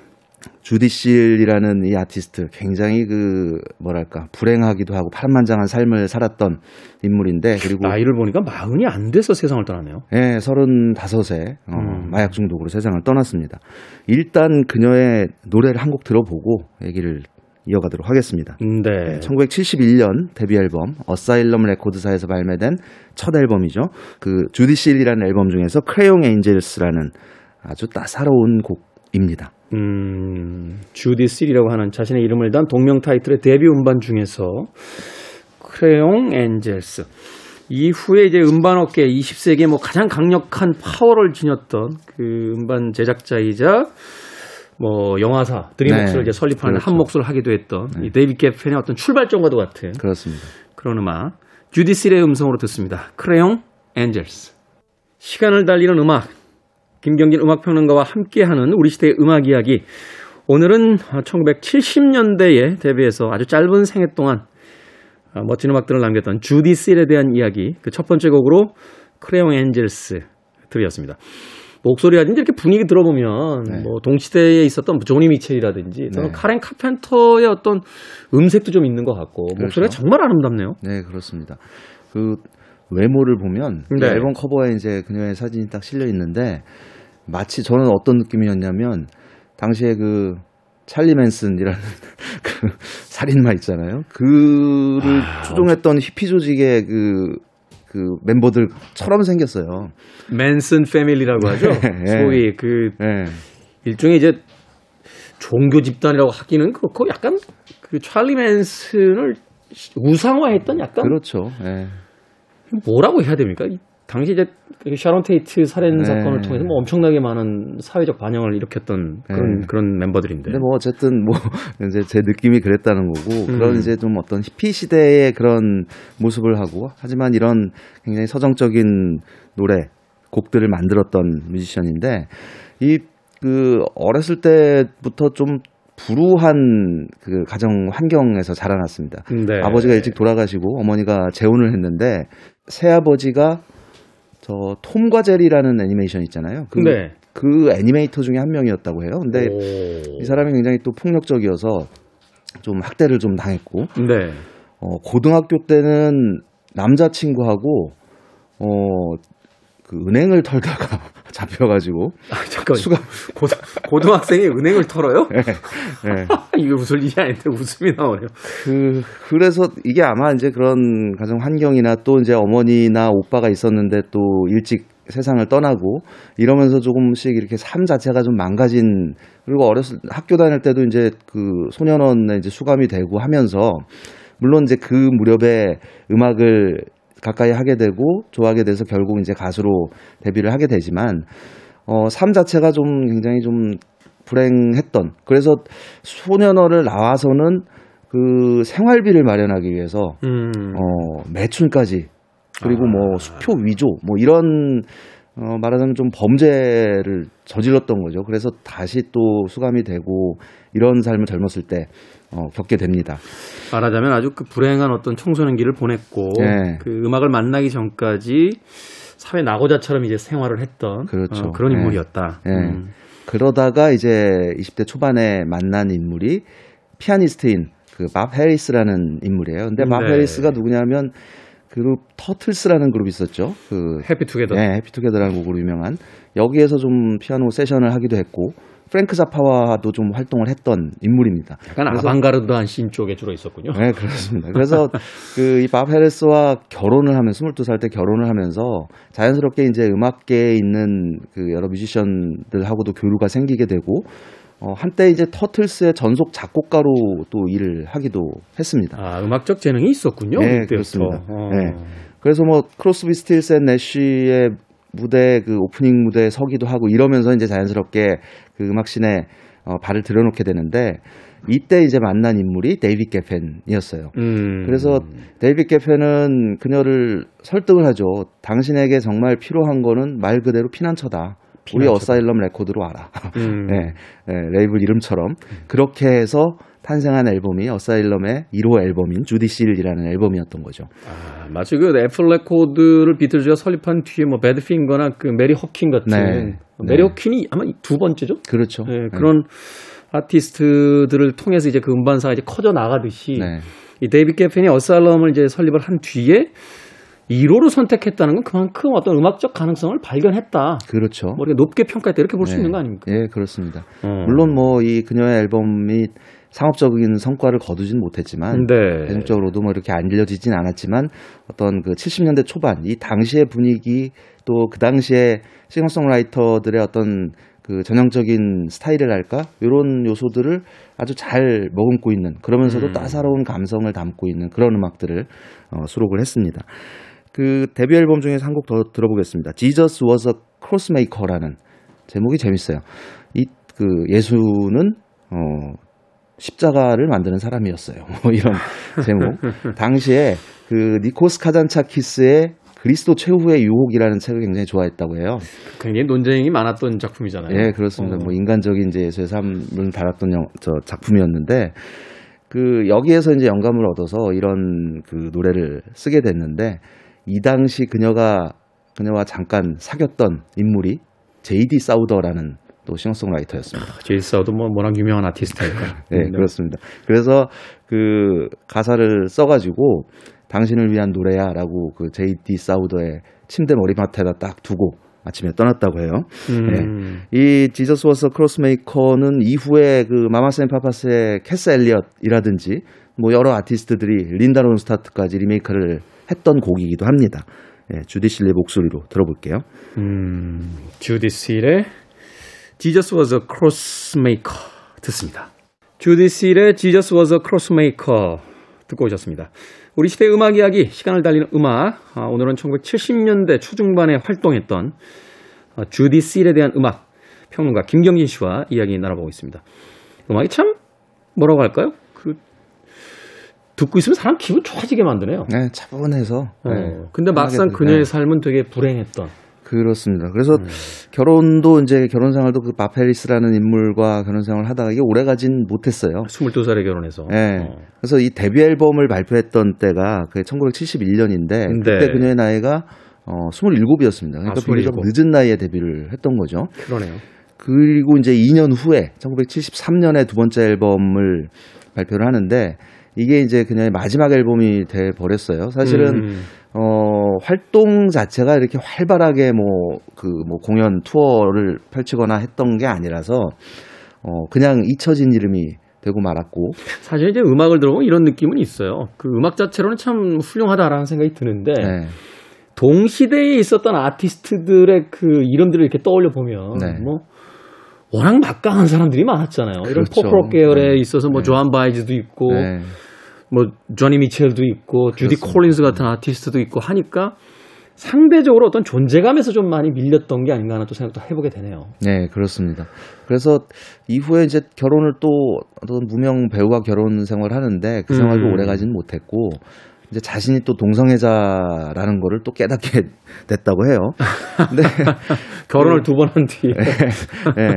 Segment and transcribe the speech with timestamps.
[0.62, 6.60] 주디실이라는 이 아티스트 굉장히 그 뭐랄까 불행하기도 하고 파란만장한 삶을 살았던
[7.04, 10.04] 인물인데 그리고 나이를 보니까 마흔이 안 돼서 세상을 떠나네요.
[10.14, 12.10] 예, 35세 어, 음.
[12.12, 13.60] 마약 중독으로 세상을 떠났습니다.
[14.08, 17.22] 일단 그녀의 노래를 한 곡 들어보고 얘기를
[17.66, 18.58] 이어가도록 하겠습니다.
[18.60, 19.20] 네.
[19.20, 22.76] 1971년 데뷔 앨범 어사일럼 레코드사에서 발매된
[23.16, 23.84] 첫 앨범이죠.
[24.20, 27.12] 그 주디실이라는 앨범 중에서 Crayon Angels라는
[27.64, 29.52] 아주 따사로운 곡입니다.
[29.74, 34.68] 음, 주디 실이라고 하는 자신의 이름을 단 동명 타이틀의 데뷔 음반 중에서
[35.60, 37.04] Crayon Angels.
[37.70, 43.84] 이후에 이제 음반업계 20세기에 뭐 가장 강력한 파워를 지녔던 그 음반 제작자이자
[44.80, 46.92] 뭐 영화사 드림웍스를 네, 이제 설립하는 그렇죠.
[46.92, 50.44] 한 몫을 하기도 했던 이 데이빗 게펜의 어떤 출발점과도 같은 그렇습니다.
[50.76, 51.40] 그런 음악
[51.72, 53.08] 주디 실의 음성으로 듣습니다.
[53.18, 53.64] Crayon
[53.96, 54.56] 엔젤스.
[55.18, 56.30] 시간을 달리는 음악
[57.08, 59.82] 김경진 음악평론가와 함께하는 우리 시대의 음악 이야기.
[60.46, 64.42] 오늘은 1970년대에 데뷔해서 아주 짧은 생애 동안
[65.34, 67.76] 아, 멋진 음악들을 남겼던 주디 실에 대한 이야기.
[67.82, 68.74] 그 첫 번째 곡으로
[69.20, 70.20] 크레용 엔젤스
[70.70, 71.16] 들이었습니다.
[71.84, 73.82] 목소리라든지 이렇게 분위기 들어보면 네.
[73.84, 76.30] 뭐 동시대에 있었던 조니 미첼이라든지 네.
[76.34, 77.80] 카렌 카펜터의 어떤
[78.34, 80.02] 음색도 좀 있는 것 같고 목소리가 그렇죠.
[80.02, 80.76] 정말 아름답네요.
[80.84, 81.56] 네, 그렇습니다.
[82.12, 82.36] 그
[82.92, 84.08] 외모를 보면 이 네.
[84.08, 86.64] 앨범 커버에 이제 그녀의 사진이 딱 실려 있는데
[87.28, 89.08] 마치 저는 어떤 느낌이었냐면
[89.58, 90.36] 당시에 그
[90.86, 91.78] 찰리 맨슨이라는
[92.44, 94.04] 그 살인마 있잖아요.
[94.10, 97.36] 그를 추종했던 히피 조직의 그,
[97.88, 99.90] 그 멤버들처럼 생겼어요.
[100.32, 101.70] 맨슨 패밀리라고 하죠.
[101.82, 102.06] 네.
[102.06, 103.26] 소위 그 네.
[103.86, 104.40] 일종의 이제
[105.40, 107.38] 종교 집단이라고 하기는 그렇고 약간
[107.82, 109.36] 그 찰리 맨슨을
[109.96, 111.52] 우상화했던 약간 그렇죠.
[111.62, 111.88] 네.
[112.86, 113.66] 뭐라고 해야 됩니까?
[114.08, 114.46] 이 당시 이제
[114.84, 116.06] 그 샤론 테이트 살인 네.
[116.06, 119.66] 사건을 통해서 뭐 엄청나게 많은 사회적 반영을 일으켰던 그런 네.
[119.68, 120.44] 그런 멤버들인데.
[120.44, 121.36] 근데 뭐 어쨌든 뭐
[121.88, 123.58] 이제 제 느낌이 그랬다는 거고 음.
[123.60, 125.86] 그런 이제 좀 어떤 히피 시대의 그런
[126.22, 127.72] 모습을 하고 하지만 이런
[128.04, 129.20] 굉장히 서정적인
[129.56, 129.90] 노래
[130.32, 132.28] 곡들을 만들었던 뮤지션인데
[132.80, 133.00] 이
[133.42, 135.60] 그 어렸을 때부터 좀
[135.96, 139.24] 불우한 그 가정 환경에서 자라났습니다.
[139.32, 139.62] 네.
[139.64, 142.28] 아버지가 일찍 돌아가시고 어머니가 재혼을 했는데
[142.68, 143.62] 새아버지가
[144.48, 146.68] 저 톰과 제리라는 애니메이션 있잖아요.
[146.70, 147.12] 그, 네.
[147.34, 149.20] 그 애니메이터 중에 한 명이었다고 해요.
[149.22, 150.22] 근데 오.
[150.22, 151.86] 이 사람이 굉장히 또 폭력적이어서
[152.62, 154.32] 좀 학대를 좀 당했고 네.
[154.80, 156.40] 어, 고등학교 때는
[156.76, 157.92] 남자친구하고
[158.60, 159.16] 어,
[159.84, 161.02] 그 은행을 털다가
[161.38, 162.98] 잡혀가지고 아, 잠깐 수가
[163.36, 165.28] 고등, 고등학생이 은행을 털어요?
[165.30, 165.42] 네.
[166.58, 168.28] 이게 웃을 일이 아닌데 웃음이 나오네요.
[168.64, 174.88] 그 그래서 이게 아마 이제 그런 가정 환경이나 또 이제 어머니나 오빠가 있었는데 또 일찍
[175.10, 176.02] 세상을 떠나고
[176.38, 179.14] 이러면서 조금씩 이렇게 삶 자체가 좀 망가진
[179.46, 183.74] 그리고 어렸을 학교 다닐 때도 이제 그 소년원에 이제 수감이 되고 하면서
[184.40, 185.80] 물론 이제 그 무렵에
[186.12, 186.82] 음악을
[187.22, 189.90] 가까이 하게 되고 좋아하게 돼서 결국 이제 가수로
[190.22, 191.24] 데뷔를 하게 되지만
[191.86, 193.72] 어, 삶 자체가 좀 굉장히 좀
[194.26, 195.56] 불행했던 그래서
[196.04, 197.62] 소년원을 나와서는
[198.10, 200.74] 그 생활비를 마련하기 위해서 음.
[200.76, 202.08] 어, 매춘까지
[202.62, 204.82] 그리고 뭐 수표 위조 뭐 이런
[205.40, 208.24] 어, 말하자면 좀 범죄를 저질렀던 거죠.
[208.24, 210.40] 그래서 다시 또 수감이 되고
[210.74, 211.86] 이런 삶을 젊었을 때
[212.32, 213.18] 어, 겪게 됩니다.
[213.72, 216.78] 말하자면 아주 그 불행한 어떤 청소년기를 보냈고 네.
[216.82, 218.60] 그 음악을 만나기 전까지
[219.18, 221.48] 사회 낙오자처럼 이제 생활을 했던 그렇죠.
[221.48, 221.80] 어, 그런 네.
[221.80, 222.42] 인물이었다.
[222.46, 222.50] 예.
[222.50, 222.90] 음.
[223.26, 226.42] 그러다가 이제 20대 초반에 만난 인물이
[227.00, 229.68] 피아니스트인 그밥 해리스라는 인물이에요.
[229.68, 230.14] 근데 밥 네.
[230.14, 231.12] 해리스가 누구냐면
[231.70, 233.54] 그룹 터틀스라는 그룹이 있었죠.
[233.70, 234.56] 그 해피투게더.
[234.56, 235.98] 네, 해피투게더라는 곡으로 유명한
[236.36, 238.54] 여기에서 좀 피아노 세션을 하기도 했고
[238.90, 241.58] 프랭크 자파와도 좀 활동을 했던 인물입니다.
[241.70, 243.72] 약간 아방가르드한 씬 쪽에 주로 있었군요.
[243.74, 244.50] 네, 그렇습니다.
[244.52, 244.90] 그래서
[245.36, 251.68] 그 이밥 해리스와 결혼을 하면 22살 때 결혼을 하면서 자연스럽게 이제 음악계에 있는 그 여러
[251.68, 254.04] 뮤지션들하고도 교류가 생기게 되고
[254.60, 258.22] 어, 한때 이제 터틀스의 전속 작곡가로 또 일을 하기도
[258.58, 258.98] 했습니다.
[259.00, 260.40] 아, 음악적 재능이 있었군요.
[260.40, 260.68] 네, 그때부터.
[260.68, 261.24] 그렇습니다.
[261.30, 261.50] 어.
[261.52, 261.74] 네.
[262.20, 264.50] 그래서 뭐 크로스비 스틸스 앤 내쉬의
[264.94, 268.18] 무대 그 오프닝 무대에 서기도 하고 이러면서 이제 자연스럽게
[268.58, 269.28] 그 음악 scene에
[269.66, 271.00] 어, 발을 들여놓게 되는데
[271.48, 274.12] 이때 이제 만난 인물이 데이빗 게펜이었어요.
[274.18, 274.64] 음.
[274.66, 275.00] 그래서
[275.40, 278.06] 데이빗 게펜은 그녀를 설득을 하죠.
[278.42, 281.38] 당신에게 정말 필요한 거는 말 그대로 피난처다.
[281.74, 281.92] 우리 피난처다.
[281.92, 283.10] 어사일럼 레코드로 알아.
[283.38, 283.68] 음.
[283.72, 283.94] 네,
[284.26, 285.36] 네, 레이블 이름처럼
[285.68, 286.58] 그렇게 해서
[286.88, 290.86] 탄생한 앨범이 어사일럼의 1호 앨범인 주디실이라는 앨범이었던 거죠.
[291.06, 296.58] 아, 마치 그 애플 레코드를 비틀즈가 설립한 뒤에 뭐 배드핑거나 그 메리 홉킨 같은 네.
[296.80, 297.04] 메리 네.
[297.04, 298.36] 홉킨이 아마 두 번째죠.
[298.50, 298.86] 그렇죠.
[298.86, 299.44] 네, 그런
[300.14, 303.60] 아티스트들을 통해서 이제 그 음반사가 이제 커져 나가듯이 네.
[304.00, 306.52] 이 데이빗 게펜이 어사일럼을 이제 설립을 한 뒤에
[307.30, 310.78] 1호로 선택했다는 건 그만큼 어떤 음악적 가능성을 발견했다.
[310.90, 311.28] 그렇죠.
[311.36, 312.60] 뭐 이렇게 높게 평가했다 이렇게 볼수 네.
[312.60, 313.12] 있는 거 아닙니까?
[313.12, 313.84] 예, 그렇습니다.
[314.04, 314.24] 어.
[314.26, 316.08] 물론 뭐 이 그녀의 앨범이
[316.52, 319.06] 상업적인 성과를 거두진 못했지만 네.
[319.08, 321.10] 대중적으로도 뭐 이렇게 알려지진 않았지만
[321.52, 324.12] 어떤 그 70년대 초반 이 당시의 분위기
[324.46, 327.32] 또 그 당시에 싱어송라이터들의 어떤
[327.62, 330.62] 그 전형적인 스타일이랄까 이런 요소들을
[330.98, 332.94] 아주 잘 머금고 있는 그러면서도 음.
[332.94, 335.26] 따사로운 감성을 담고 있는 그런 음악들을
[335.72, 336.62] 어, 수록을 했습니다.
[337.34, 339.52] 그 데뷔 앨범 중에서 한 곡 더 들어보겠습니다.
[339.54, 340.34] Jesus was a
[340.66, 341.58] crossmaker라는
[342.08, 342.80] 제목이 재밌어요.
[343.36, 343.46] 이
[343.78, 344.96] 그 예수는
[345.30, 345.74] 어
[346.38, 348.06] 십자가를 만드는 사람이었어요.
[348.24, 348.54] 뭐 이런
[349.04, 349.38] 제목.
[349.76, 350.36] 당시에
[350.68, 355.40] 그 니코스 카잔차키스의 그리스도 최후의 유혹이라는 책을 굉장히 좋아했다고 해요.
[355.80, 357.58] 굉장히 논쟁이 많았던 작품이잖아요.
[357.60, 358.18] 예, 그렇습니다.
[358.18, 358.20] 어.
[358.24, 361.74] 뭐 인간적인 이제 예수의 삶을 달았던 영, 저 작품이었는데
[362.50, 366.80] 그 여기에서 이제 영감을 얻어서 이런 그 노래를 쓰게 됐는데
[367.26, 368.54] 이 당시 그녀가
[368.96, 371.00] 그녀와 잠깐 사귀었던 인물이
[371.42, 374.00] 제이디 사우더라는 또 싱어송라이터였습니다.
[374.04, 376.04] 제이디 사우더도 뭐 워낙 유명한 아티스트니까.
[376.10, 376.78] 네, 그렇습니다.
[377.06, 377.50] 그래서
[377.86, 380.06] 그 가사를 써가지고
[380.48, 384.94] 당신을 위한 노래야라고 그 제이디 사우더의 침대 머리맡에다 딱 두고
[385.26, 386.24] 아침에 떠났다고 해요.
[386.50, 387.28] 음.
[387.32, 387.38] 네.
[387.38, 392.82] 이 Jesus Was a Cross Maker는 이후에 그 마마스 앤 파파스의 캐스 엘리엇이라든지
[393.18, 396.00] 뭐 여러 아티스트들이 린다 론스타트까지 리메이크를
[396.32, 397.44] 했던 곡이기도 합니다.
[397.94, 399.60] 예, 주디 실리 목소리로 들어볼게요.
[399.98, 400.60] 음,
[401.00, 401.86] 주디 실의
[402.80, 404.56] Jesus was a crossmaker
[405.02, 405.50] 듣습니다.
[405.98, 408.38] 주디 실의 Jesus was a crossmaker
[408.88, 409.50] 듣고 오셨습니다.
[409.96, 412.00] 우리 시대 음악 이야기, 시간을 달리는 음악.
[412.14, 414.94] 아, 오늘은 1970년대 초중반에 활동했던
[415.76, 417.08] 아, 주디 실에 대한 음악
[417.50, 419.60] 평론가 김경진 씨와 이야기 나눠보고 있습니다.
[420.30, 420.76] 음악이 참
[421.36, 421.94] 뭐라고 할까요?
[422.14, 422.36] 그
[423.76, 425.48] 듣고 있으면 사람 기분 좋아지게 만드네요.
[425.50, 426.52] 네, 차분해서.
[426.64, 428.04] 어, 네, 근데 막상 그녀의 네.
[428.04, 429.47] 삶은 되게 불행했던.
[429.68, 430.32] 그렇습니다.
[430.32, 430.66] 그래서 음.
[431.12, 436.24] 결혼도 이제 결혼 생활도 그 바페리스라는 인물과 결혼 생활을 하다가 이게 오래 가진 못했어요.
[436.28, 437.28] 22살에 결혼해서.
[437.30, 437.60] 네.
[437.60, 437.76] 어.
[438.00, 441.68] 그래서 이 데뷔 앨범을 발표했던 때가 그 1971년인데 네.
[441.68, 442.86] 그때 그녀의 나이가
[443.26, 444.32] 어 27이었습니다.
[444.32, 445.02] 그러니까 아, 비교적 27.
[445.04, 446.68] 늦은 나이에 데뷔를 했던 거죠.
[446.86, 447.16] 그러네요.
[447.58, 451.50] 그리고 이제 2년 후에 1973년에 두 번째 앨범을
[451.96, 452.78] 발표를 하는데
[453.18, 455.72] 이게 이제 그냥 마지막 앨범이 돼 버렸어요.
[455.72, 456.42] 사실은 음.
[456.74, 463.50] 어, 활동 자체가 이렇게 활발하게 뭐, 그, 뭐, 공연 투어를 펼치거나 했던 게 아니라서,
[464.22, 469.08] 어, 그냥 잊혀진 이름이 되고 말았고, 사실 이제 음악을 들어보면 이런 느낌은 있어요.
[469.18, 472.06] 그 음악 자체로는 참 훌륭하다라는 생각이 드는데 네.
[472.76, 477.00] 동시대에 있었던 아티스트들의 그 이름들을 이렇게 떠올려 보면 네.
[477.00, 477.22] 뭐
[478.14, 479.82] 워낙 막강한 사람들이 많았잖아요.
[479.90, 480.22] 이런 그렇죠.
[480.22, 480.96] 포크록 계열에 네.
[480.98, 482.80] 있어서 뭐 조한 바이즈도 있고 네.
[483.52, 485.54] 뭐 조니 미첼도 있고 주디 그렇습니다.
[485.54, 487.36] 콜린스 같은 아티스트도 있고 하니까
[487.96, 491.86] 상대적으로 어떤 존재감에서 좀 많이 밀렸던 게 아닌가 하는 또 생각도 해보게 되네요.
[492.02, 492.86] 네, 그렇습니다.
[493.26, 493.62] 그래서
[494.08, 498.52] 이후에 이제 결혼을 또 어떤 무명 배우가 결혼 생활을 하는데 그 생활도 음.
[498.54, 499.50] 오래 가지는 못했고,
[500.12, 503.02] 이제 자신이 또 동성애자라는 거를 또 깨닫게
[503.48, 504.12] 됐다고 해요.
[504.70, 504.84] 근데
[505.68, 506.74] 결혼을 두 번 한 뒤에
[507.58, 507.74] 예.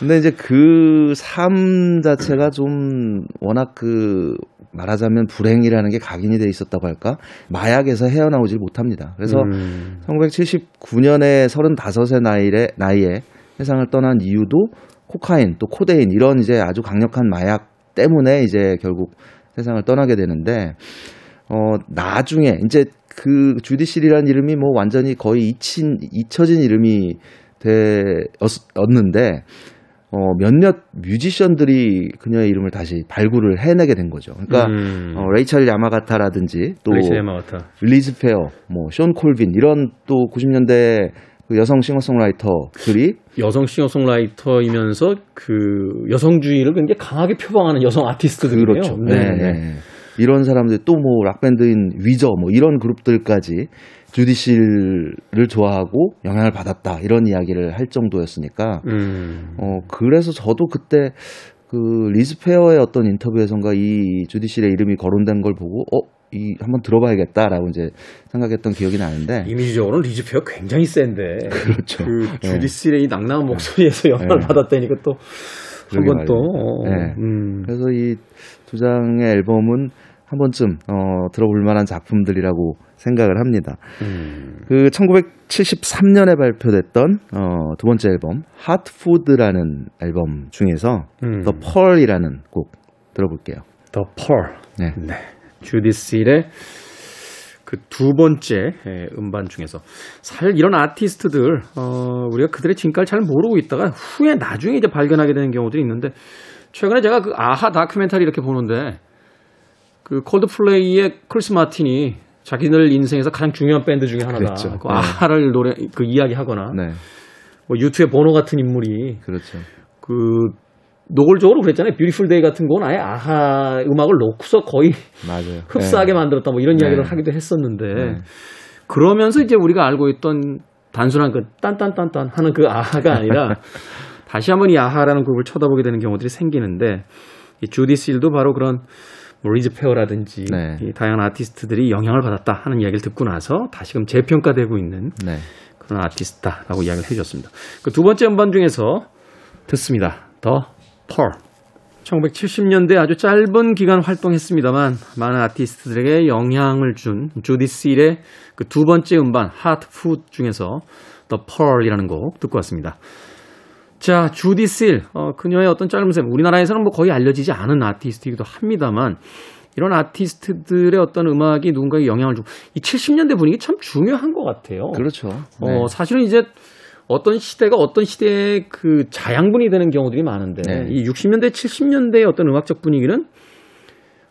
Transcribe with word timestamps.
근데 0.00 0.18
이제 0.18 0.32
그 0.32 1.14
삶 1.16 2.00
자체가 2.02 2.50
좀 2.50 3.22
워낙 3.40 3.72
그 3.76 4.34
말하자면 4.72 5.26
불행이라는 5.26 5.90
게 5.90 5.98
각인이 5.98 6.38
돼 6.38 6.48
있었다고 6.48 6.86
할까? 6.86 7.18
마약에서 7.48 8.06
헤어나오질 8.06 8.58
못합니다. 8.58 9.14
그래서 9.16 9.38
음. 9.42 10.00
1979년에 10.06 11.48
35세 11.48 12.20
나이에, 12.20 12.68
나이에 12.76 13.22
세상을 13.58 13.86
떠난 13.90 14.20
이유도 14.20 14.68
코카인 15.06 15.56
또 15.58 15.66
코데인 15.66 16.10
이런 16.10 16.38
이제 16.38 16.58
아주 16.58 16.82
강력한 16.82 17.28
마약 17.28 17.68
때문에 17.94 18.42
이제 18.42 18.76
결국 18.80 19.12
세상을 19.56 19.82
떠나게 19.82 20.16
되는데 20.16 20.74
어 21.48 21.76
나중에 21.88 22.58
이제 22.64 22.86
그 23.08 23.56
주디 23.62 23.80
실이라는 23.80 24.26
이름이 24.26 24.56
뭐 24.56 24.70
완전히 24.74 25.14
거의 25.14 25.48
잊힌 25.48 25.98
잊혀진 26.00 26.62
이름이 26.62 27.18
되었는데 27.58 29.44
어 30.14 30.34
몇몇 30.38 30.76
뮤지션들이 30.92 32.10
그녀의 32.18 32.48
이름을 32.50 32.70
다시 32.70 33.02
발굴을 33.08 33.58
해내게 33.60 33.94
된 33.94 34.10
거죠. 34.10 34.34
그러니까 34.34 34.66
음. 34.66 35.14
어, 35.16 35.30
레이첼 35.30 35.66
야마가타라든지 35.66 36.74
또 36.84 36.92
레이첼 36.92 37.16
야마가타. 37.16 37.70
리즈 37.80 38.18
페어, 38.18 38.50
뭐, 38.68 38.90
션 38.90 39.14
콜빈, 39.14 39.52
이런 39.54 39.90
또 40.06 40.26
90년대 40.30 41.10
그 41.48 41.56
여성 41.56 41.80
싱어송라이터들이 41.80 43.14
여성 43.38 43.64
싱어송라이터이면서 43.66 45.14
그 45.34 45.54
여성주의를 46.10 46.74
굉장히 46.74 46.98
강하게 46.98 47.34
표방하는 47.36 47.82
여성 47.82 48.06
아티스트들이에요. 48.06 48.66
그렇죠. 48.66 48.96
네, 48.98 49.30
네. 49.36 49.72
이런 50.18 50.44
사람들 50.44 50.78
또 50.84 50.92
뭐 50.94 51.24
락밴드인 51.24 51.92
위저 52.04 52.28
뭐 52.38 52.50
이런 52.50 52.78
그룹들까지 52.78 53.68
주디 54.12 54.66
실을 54.66 55.48
좋아하고 55.48 56.14
영향을 56.24 56.52
받았다 56.52 57.00
이런 57.00 57.26
이야기를 57.26 57.78
할 57.78 57.86
정도였으니까 57.88 58.82
음. 58.86 59.54
어 59.58 59.80
그래서 59.88 60.32
저도 60.32 60.66
그때 60.66 61.10
그 61.68 62.10
리즈 62.12 62.38
페어의 62.38 62.78
어떤 62.78 63.06
인터뷰에선가 63.06 63.72
이 63.74 64.24
주디 64.28 64.47
실의 64.47 64.70
이름이 64.70 64.96
거론된 64.96 65.40
걸 65.42 65.54
보고 65.54 65.84
어 65.92 66.22
이 66.34 66.56
한번 66.60 66.80
들어봐야겠다라고 66.80 67.68
이제 67.68 67.90
생각했던 68.28 68.72
기억이 68.72 68.96
나는데 68.96 69.44
이미지적으로는 69.46 70.08
리즈페어 70.08 70.40
굉장히 70.46 70.86
센데 70.86 71.48
그렇죠. 71.50 72.06
그 72.06 72.26
네. 72.40 72.48
주디 72.54 72.75
실의 72.75 73.02
이 73.02 73.06
낭랑한 73.06 73.44
목소리에서 73.44 74.08
영향을 74.08 74.38
네. 74.40 74.46
받았다니까 74.46 74.94
또한 75.02 75.18
그러게 75.90 76.06
번 76.06 76.24
또. 76.24 76.34
어, 76.34 76.88
네. 76.88 77.14
음. 77.18 77.62
그래서 77.66 77.90
이 77.90 78.16
두 78.72 78.78
장의 78.78 79.30
앨범은 79.30 79.90
한 80.32 80.38
번쯤 80.38 80.78
어, 80.88 81.28
들어볼 81.30 81.62
만한 81.62 81.84
작품들이라고 81.84 82.76
생각을 82.96 83.38
합니다. 83.38 83.76
음. 84.00 84.62
그 84.66 84.86
1973년에 84.86 86.38
발표됐던 86.38 87.18
어, 87.34 87.76
두 87.76 87.86
번째 87.86 88.08
앨범 88.08 88.42
핫푸드라는 88.56 89.88
앨범 90.00 90.48
중에서 90.50 91.04
음. 91.22 91.42
The 91.42 91.52
Pearl이라는 91.60 92.44
곡 92.50 92.72
들어볼게요. 93.12 93.56
The 93.92 94.06
Pearl. 94.16 94.56
네. 94.78 94.94
네. 94.96 95.14
주디스의 95.60 96.46
그두 97.66 98.14
번째 98.14 98.72
예, 98.86 99.08
음반 99.18 99.46
중에서 99.48 99.80
사실 100.22 100.56
이런 100.56 100.74
아티스트들 100.74 101.60
어, 101.76 102.26
우리가 102.32 102.50
그들의 102.50 102.74
진가를 102.74 103.04
잘 103.04 103.20
모르고 103.20 103.58
있다가 103.58 103.90
후에 103.90 104.34
나중에 104.36 104.76
이제 104.78 104.88
발견하게 104.88 105.34
되는 105.34 105.50
경우들이 105.50 105.82
있는데 105.82 106.10
최근에 106.72 107.02
제가 107.02 107.20
그 107.20 107.32
아하 107.34 107.70
다큐멘터리 107.70 108.22
이렇게 108.22 108.40
보는데 108.40 108.98
그 110.12 110.20
콜드플레이의 110.20 111.20
크리스 111.26 111.54
마틴이 111.54 112.16
자기들 112.42 112.92
인생에서 112.92 113.30
가장 113.30 113.50
중요한 113.50 113.82
밴드 113.86 114.06
중에 114.06 114.18
하나다. 114.20 114.44
그랬죠. 114.44 114.78
그 114.78 114.86
네. 114.86 114.92
아하를 114.92 115.52
노래 115.52 115.72
그 115.94 116.04
이야기하거나 116.04 116.72
네, 116.76 116.88
뭐 117.66 117.78
유투의 117.78 118.10
보노 118.10 118.34
같은 118.34 118.58
인물이 118.58 119.20
그렇죠. 119.22 119.56
그 120.02 120.50
노골적으로 121.08 121.62
그랬잖아요. 121.62 121.94
Beautiful 121.94 122.28
Day 122.28 122.42
같은 122.42 122.68
건 122.68 122.82
아예 122.82 122.98
아하 122.98 123.78
음악을 123.80 124.18
놓고서 124.18 124.64
거의 124.64 124.92
맞아요. 125.26 125.62
흡사하게 125.72 126.12
네. 126.12 126.18
만들었다 126.18 126.50
뭐 126.50 126.60
이런 126.60 126.76
네. 126.76 126.84
이야기를 126.84 127.04
하기도 127.04 127.32
했었는데 127.32 127.94
네. 127.94 128.14
그러면서 128.88 129.40
이제 129.40 129.56
우리가 129.56 129.86
알고 129.86 130.10
있던 130.10 130.58
단순한 130.92 131.32
그 131.32 131.44
딴딴딴딴 131.62 132.28
하는 132.34 132.52
그 132.52 132.68
아하가 132.68 133.14
아니라 133.14 133.54
다시 134.28 134.50
한번 134.50 134.68
이 134.68 134.76
아하라는 134.76 135.24
그룹을 135.24 135.44
쳐다보게 135.44 135.82
되는 135.82 136.00
경우들이 136.00 136.28
생기는데 136.28 137.04
이 137.62 137.68
주디 137.68 137.96
실도 137.96 138.30
바로 138.30 138.52
그런 138.52 138.80
뭐 139.42 139.52
리즈 139.52 139.70
페어라든지 139.70 140.44
네. 140.50 140.78
이 140.80 140.92
다양한 140.92 141.20
아티스트들이 141.20 141.90
영향을 141.90 142.20
받았다 142.20 142.52
하는 142.64 142.80
이야기를 142.80 143.00
듣고 143.00 143.24
나서 143.24 143.68
다시금 143.72 144.06
재평가되고 144.06 144.78
있는 144.78 145.10
네. 145.24 145.38
그런 145.78 146.02
아티스트다라고 146.04 146.82
이야기를 146.82 147.04
해주셨습니다. 147.04 147.50
그 147.82 147.90
두 147.90 148.02
번째 148.02 148.26
음반 148.26 148.52
중에서 148.52 149.06
듣습니다. 149.66 150.26
The 150.40 150.66
Pearl. 151.08 151.30
1970년대 152.04 152.96
아주 152.98 153.16
짧은 153.16 153.74
기간 153.74 154.02
활동했습니다만 154.02 154.94
많은 155.18 155.40
아티스트들에게 155.40 156.26
영향을 156.26 156.94
준 156.94 157.30
주디 157.42 157.66
실의 157.66 158.18
그 158.56 158.64
두 158.64 158.84
번째 158.84 159.16
음반 159.18 159.48
Heart 159.52 159.88
Food 159.88 160.22
중에서 160.30 160.80
The 161.28 161.42
Pearl이라는 161.46 162.06
곡 162.08 162.40
듣고 162.40 162.58
왔습니다. 162.58 162.96
자, 164.02 164.28
주디 164.32 164.66
실, 164.66 165.02
어, 165.14 165.30
그녀의 165.36 165.68
어떤 165.68 165.88
짧은 165.88 166.10
셈, 166.10 166.28
우리나라에서는 166.28 166.82
뭐 166.82 166.90
거의 166.90 167.12
알려지지 167.12 167.52
않은 167.52 167.84
아티스트이기도 167.84 168.42
합니다만 168.42 169.16
이런 169.76 169.92
아티스트들의 169.92 170.98
어떤 171.00 171.28
음악이 171.28 171.70
누군가에게 171.70 172.08
영향을 172.08 172.34
주고 172.34 172.48
이 172.74 172.80
70년대 172.80 173.38
분위기 173.38 173.58
참 173.58 173.76
중요한 173.80 174.32
것 174.32 174.42
같아요. 174.42 174.90
그렇죠. 174.90 175.28
어, 175.60 175.66
네. 175.68 175.86
사실은 175.88 176.22
이제 176.22 176.42
어떤 177.06 177.38
시대가 177.38 177.76
어떤 177.76 178.04
시대의 178.04 178.66
그 178.70 179.08
자양분이 179.08 179.70
되는 179.70 179.90
경우들이 179.90 180.24
많은데 180.24 180.62
네. 180.66 180.86
이 180.90 181.04
60년대, 181.04 181.50
70년대의 181.50 182.28
어떤 182.28 182.48
음악적 182.48 182.82
분위기는 182.82 183.24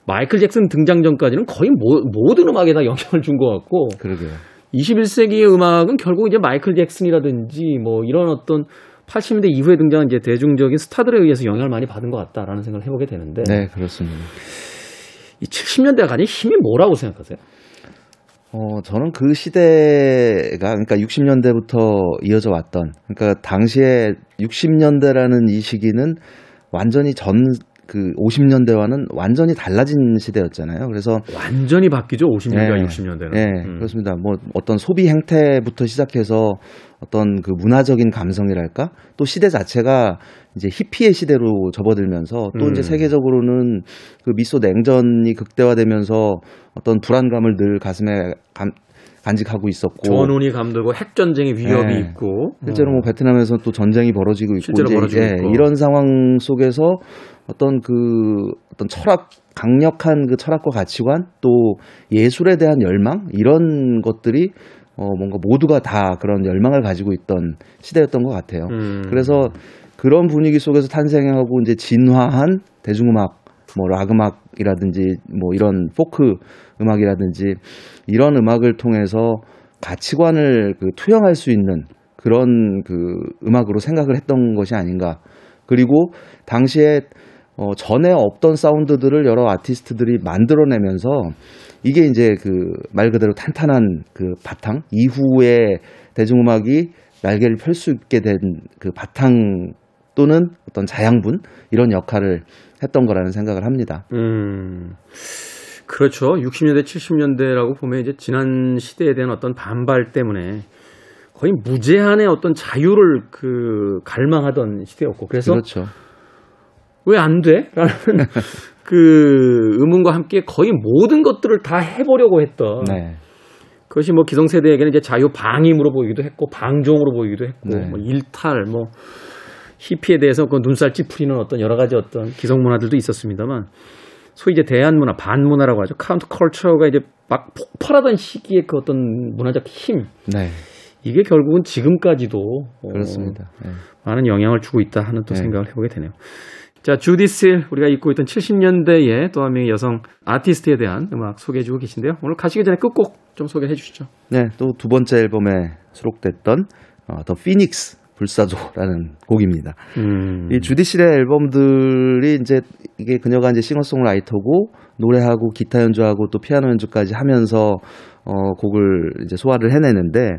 마이클 0.06 0.40
잭슨 0.40 0.68
등장 0.68 1.02
전까지는 1.02 1.46
거의 1.46 1.70
모, 1.72 2.02
모든 2.12 2.50
음악에 2.50 2.74
다 2.74 2.82
영향을 2.84 3.22
준 3.22 3.38
것 3.38 3.50
같고 3.50 3.88
그러게요. 4.00 4.32
21세기의 4.74 5.54
음악은 5.54 5.96
결국 5.96 6.28
이제 6.28 6.38
마이클 6.38 6.76
잭슨이라든지 6.76 7.78
뭐 7.82 8.04
이런 8.04 8.28
어떤 8.28 8.66
80년대 9.12 9.50
이후에 9.50 9.76
등장한 9.76 10.08
이제 10.08 10.20
대중적인 10.20 10.78
스타들에 10.78 11.20
의해서 11.20 11.44
영향을 11.44 11.70
많이 11.70 11.86
받은 11.86 12.10
것 12.12 12.18
같다라는 12.18 12.64
생각을 12.64 12.86
해보게 12.86 13.06
되는데 13.06 13.44
네, 13.44 13.68
그렇습니다. 13.68 14.18
이 15.42 15.46
70년대가 15.46 16.08
가진 16.08 16.26
힘이 16.26 16.56
뭐라고 16.62 16.96
생각하세요? 16.96 17.38
어, 18.54 18.82
저는 18.82 19.12
그 19.12 19.34
시대가, 19.34 20.76
그러니까 20.76 20.98
60년대부터 20.98 22.24
이어져 22.24 22.52
왔던, 22.52 22.94
그러니까 23.08 23.42
당시에 23.42 24.14
60년대라는 24.40 25.50
이 25.50 25.62
시기는 25.62 26.16
완전히 26.72 27.14
전, 27.14 27.36
그 27.92 28.14
50년대와는 28.14 29.08
완전히 29.14 29.54
달라진 29.54 30.18
시대였잖아요. 30.18 30.88
그래서 30.88 31.20
완전히 31.36 31.90
바뀌죠 31.90 32.26
50년대와 32.28 32.78
네. 32.78 32.86
60년대는. 32.86 33.32
네, 33.34 33.64
그렇습니다. 33.64 34.16
뭐 34.16 34.36
어떤 34.54 34.78
소비 34.78 35.10
행태부터 35.10 35.86
시작해서 35.88 36.54
어떤 37.02 37.42
그 37.42 37.52
문화적인 37.52 38.10
감성이랄까 38.10 38.92
또 39.18 39.26
시대 39.26 39.50
자체가 39.50 40.20
이제 40.56 40.70
히피의 40.72 41.12
시대로 41.12 41.70
접어들면서 41.74 42.52
또 42.58 42.66
음. 42.68 42.72
이제 42.72 42.82
세계적으로는 42.82 43.82
그 44.24 44.32
미소 44.38 44.60
냉전이 44.60 45.34
극대화되면서 45.34 46.36
어떤 46.76 47.02
불안감을 47.02 47.58
늘 47.58 47.80
가슴에 47.80 48.36
감, 48.54 48.72
간직하고 49.24 49.70
있었고 49.70 50.02
전운이 50.04 50.52
감돌고 50.52 50.94
핵 50.96 51.16
전쟁의 51.16 51.58
위협이 51.58 51.94
네. 51.94 52.00
있고 52.00 52.56
실제로 52.66 52.92
뭐 52.92 53.02
베트남에서 53.02 53.58
또 53.58 53.72
전쟁이 53.72 54.12
벌어지고 54.12 54.54
있고 54.54 54.62
실제로 54.62 54.90
벌어지고 54.90 55.22
예, 55.22 55.28
있고. 55.38 55.50
이런 55.50 55.76
상황 55.76 56.38
속에서 56.40 56.98
어떤 57.48 57.82
그 57.82 57.94
어떤 58.74 58.88
철학 58.88 59.30
강력한 59.56 60.28
그 60.28 60.38
철학과 60.38 60.72
가치관 60.72 61.26
또 61.42 61.76
예술에 62.12 62.56
대한 62.58 62.82
열망 62.82 63.28
이런 63.32 64.02
것들이 64.02 64.52
어 64.98 65.08
뭔가 65.18 65.38
모두가 65.42 65.80
다 65.80 66.16
그런 66.20 66.46
열망을 66.46 66.82
가지고 66.82 67.14
있던 67.14 67.56
시대였던 67.80 68.24
것 68.24 68.30
같아요. 68.32 68.68
음. 68.72 69.02
그래서 69.10 69.50
그런 69.98 70.28
분위기 70.28 70.58
속에서 70.58 70.88
탄생하고 70.88 71.62
이제 71.62 71.76
진화한 71.76 72.62
대중음악, 72.82 73.44
뭐 73.78 73.88
락 73.88 74.10
음악이라든지 74.12 75.18
뭐 75.30 75.54
이런 75.54 75.90
포크 75.96 76.36
음악이라든지 76.82 77.56
이런 78.08 78.36
음악을 78.36 78.78
통해서 78.78 79.42
가치관을 79.82 80.76
그 80.80 80.88
투영할 80.96 81.36
수 81.36 81.50
있는 81.52 81.86
그런 82.18 82.84
그 82.84 83.16
음악으로 83.48 83.80
생각을 83.80 84.16
했던 84.16 84.56
것이 84.56 84.76
아닌가. 84.76 85.20
그리고 85.66 86.12
당시에 86.46 87.02
어 87.58 87.74
전에 87.76 88.12
없던 88.12 88.56
사운드들을 88.56 89.26
여러 89.26 89.50
아티스트들이 89.50 90.20
만들어내면서 90.24 91.10
이게 91.84 92.06
이제 92.06 92.36
그 92.36 92.72
말 92.94 93.12
그대로 93.12 93.34
탄탄한 93.34 94.04
그 94.14 94.34
바탕 94.44 94.84
이후에 94.92 95.78
대중음악이 96.14 96.92
날개를 97.24 97.56
펼 97.58 97.74
수 97.74 97.92
있게 97.92 98.20
된 98.22 98.38
그 98.80 98.92
바탕 98.92 99.74
또는 100.16 100.50
어떤 100.70 100.86
자양분 100.86 101.40
이런 101.72 101.92
역할을 101.92 102.44
했던 102.84 103.06
거라는 103.06 103.32
생각을 103.32 103.64
합니다. 103.66 104.06
음. 104.14 104.94
그렇죠. 105.92 106.28
60년대, 106.28 106.84
70년대라고 106.84 107.78
보면 107.78 108.00
이제 108.00 108.14
지난 108.18 108.78
시대에 108.80 109.14
대한 109.14 109.30
어떤 109.30 109.54
반발 109.54 110.12
때문에 110.12 110.62
거의 111.34 111.52
무제한의 111.64 112.28
어떤 112.28 112.54
자유를 112.54 113.24
그 113.30 114.00
갈망하던 114.06 114.86
시대였고 114.86 115.28
그래서 115.28 115.52
그렇죠. 115.52 115.86
왜 117.06 117.18
안 117.18 117.42
돼? 117.42 117.72
라는 117.76 117.92
그 118.86 119.76
의문과 119.80 120.14
함께 120.14 120.44
거의 120.46 120.72
모든 120.72 121.24
것들을 121.24 121.62
다 121.62 121.78
해보려고 121.78 122.42
했던 122.42 122.84
네. 122.86 123.16
그것이 123.88 124.14
뭐 124.14 124.24
기성세대에게는 124.24 124.90
이제 124.90 125.02
자유 125.02 125.30
방임으로 125.34 125.92
보이기도 125.92 126.24
했고 126.24 126.48
방종으로 126.50 127.12
보이기도 127.12 127.46
했고 127.46 127.70
네. 127.70 127.90
뭐 127.90 128.00
일탈 128.00 128.64
뭐 128.70 128.86
히피에 129.80 130.20
대해서 130.20 130.46
그 130.46 130.60
눈살 130.62 130.94
찌푸리는 130.94 131.36
어떤 131.38 131.60
여러 131.60 131.76
가지 131.76 131.96
어떤 131.96 132.28
기성 132.28 132.62
문화들도 132.62 132.96
있었습니다만 132.96 133.66
소위 134.34 134.54
이제 134.54 134.64
대항 134.64 134.98
문화 134.98 135.16
반문화라고 135.16 135.82
하죠 135.82 135.96
counter 135.96 136.28
culture가 136.28 136.88
이제 136.88 137.00
막 137.30 137.54
폭발하던 137.54 138.16
시기에 138.16 138.64
그 138.68 138.78
어떤 138.78 139.36
문화적 139.36 139.68
힘 139.68 140.06
네. 140.28 140.50
이게 141.04 141.24
결국은 141.24 141.64
지금까지도 141.64 142.38
어, 142.40 142.88
그렇습니다. 142.88 143.50
네. 143.64 143.72
많은 144.06 144.28
영향을 144.28 144.60
주고 144.62 144.82
있다 144.82 145.02
하는 145.02 145.24
또 145.26 145.34
네. 145.34 145.42
생각을 145.42 145.68
해보게 145.70 145.88
되네요. 145.88 146.12
자, 146.84 146.96
주디스 146.98 147.66
우리가 147.72 147.88
잊고 147.88 148.10
있던 148.12 148.26
70년대의 148.26 149.32
또 149.32 149.42
한 149.44 149.54
명의 149.54 149.70
여성 149.70 150.02
아티스트에 150.26 150.78
대한 150.78 151.10
음악 151.14 151.40
소개해 151.40 151.64
주고 151.64 151.78
계신데요. 151.78 152.14
오늘 152.24 152.36
가시기 152.36 152.64
전에 152.64 152.78
끝곡 152.78 153.16
좀 153.36 153.48
소개해 153.48 153.74
주시죠. 153.76 154.06
네, 154.30 154.50
또 154.58 154.74
두 154.78 154.88
번째 154.88 155.18
앨범에 155.20 155.78
수록됐던 155.94 156.66
어, 157.08 157.24
더 157.24 157.34
피닉스 157.36 158.01
불사조라는 158.22 159.16
곡입니다. 159.28 159.74
음, 159.98 160.48
이 160.52 160.60
주디실의 160.62 161.08
앨범들이 161.08 162.36
이제 162.40 162.62
이게 163.00 163.18
그녀가 163.18 163.50
이제 163.50 163.62
싱어송라이터고 163.62 164.70
노래하고 164.98 165.50
기타 165.50 165.82
연주하고 165.82 166.30
또 166.30 166.40
피아노 166.40 166.70
연주까지 166.70 167.16
하면서 167.16 167.78
어 168.24 168.54
곡을 168.54 169.24
이제 169.26 169.36
소화를 169.36 169.72
해내는데 169.72 170.38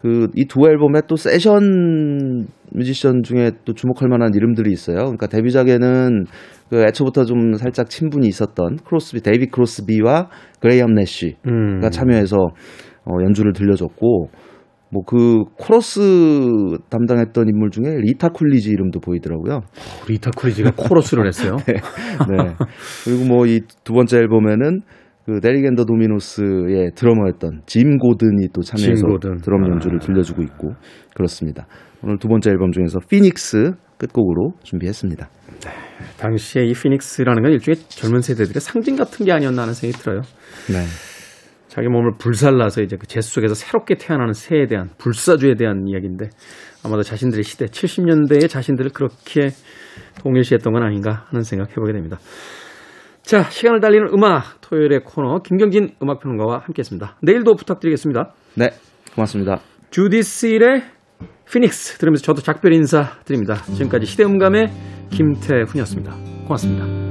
그 0.00 0.28
이 0.34 0.46
두 0.46 0.66
앨범에 0.66 1.02
또 1.06 1.16
세션 1.16 2.46
뮤지션 2.72 3.22
중에 3.22 3.52
또 3.64 3.74
주목할 3.74 4.08
만한 4.08 4.32
이름들이 4.34 4.72
있어요. 4.72 4.96
그러니까 4.96 5.26
데뷔작에는 5.26 6.24
그 6.70 6.82
애초부터 6.84 7.24
좀 7.24 7.54
살짝 7.54 7.90
친분이 7.90 8.26
있었던 8.28 8.78
크로스비 8.86 9.20
데이비 9.20 9.46
크로스비와 9.48 10.28
그레이엄 10.60 10.94
내쉬가 10.94 11.36
음, 11.48 11.80
참여해서 11.90 12.36
어, 12.36 13.22
연주를 13.22 13.52
들려줬고 13.52 14.30
뭐 14.92 15.02
그 15.06 15.44
코러스 15.56 16.00
담당했던 16.88 17.48
인물 17.48 17.70
중에 17.70 17.96
리타 18.00 18.28
쿨리지 18.30 18.70
이름도 18.70 19.00
보이더라고요. 19.00 19.60
리타 20.08 20.30
쿨리지가 20.36 20.72
코러스를 20.76 21.26
했어요. 21.26 21.56
네. 21.66 22.54
그리고 23.04 23.24
뭐 23.26 23.46
이 23.46 23.60
두 23.84 23.92
번째 23.92 24.18
앨범에는 24.18 24.80
그 25.26 25.40
데릭 25.40 25.60
앤 25.60 25.72
더 25.72 25.84
도미노스의 25.84 26.92
드러머였던 26.96 27.62
짐 27.66 27.98
고든이 27.98 28.48
또 28.52 28.62
참여해서 28.62 28.94
짐 28.96 29.08
고든. 29.08 29.36
드럼 29.38 29.70
연주를 29.70 29.98
들려주고 30.00 30.42
있고 30.42 30.72
그렇습니다. 31.14 31.66
오늘 32.02 32.18
두 32.18 32.26
번째 32.28 32.50
앨범 32.50 32.72
중에서 32.72 32.98
피닉스 33.08 33.72
끝곡으로 33.98 34.54
준비했습니다. 34.62 35.28
당시에 36.18 36.64
이 36.64 36.72
phoenix라는 36.72 37.42
건 37.42 37.52
일종의 37.52 37.76
젊은 37.88 38.22
세대들의 38.22 38.60
상징 38.60 38.96
같은 38.96 39.26
게 39.26 39.32
아니었나 39.32 39.62
하는 39.62 39.74
생각이 39.74 40.02
들어요. 40.02 40.22
네. 40.68 40.84
자기 41.70 41.86
몸을 41.86 42.14
불살라서 42.18 42.82
이제 42.82 42.96
그 42.96 43.06
재 43.06 43.34
속에서 43.34 43.54
새롭게 43.54 43.94
태어나는 43.94 44.32
새에 44.32 44.66
대한 44.66 44.90
불사조에 44.98 45.54
대한 45.54 45.86
이야기인데 45.86 46.28
아마도 46.84 47.02
자신들의 47.02 47.44
시대 47.44 47.66
70년대의 47.66 48.48
자신들을 48.48 48.90
그렇게 48.90 49.50
동일시했던 50.20 50.72
건 50.72 50.82
아닌가 50.82 51.26
하는 51.28 51.42
생각 51.44 51.70
해보게 51.70 51.92
됩니다. 51.92 52.18
자 53.22 53.44
시간을 53.44 53.80
달리는 53.80 54.08
음악 54.12 54.60
토요일의 54.62 55.04
코너 55.04 55.38
김경진 55.42 55.94
음악평론가와 56.02 56.62
함께했습니다. 56.64 57.18
내일도 57.22 57.54
부탁드리겠습니다. 57.54 58.32
네. 58.56 58.70
고맙습니다. 59.14 59.60
주디스일의 59.90 60.82
피닉스 61.52 61.98
들으면서 61.98 62.24
저도 62.24 62.42
작별 62.42 62.72
인사 62.72 63.12
드립니다. 63.24 63.54
지금까지 63.54 64.06
시대음감의 64.06 64.70
김태훈이었습니다. 65.10 66.12
고맙습니다. 66.44 67.09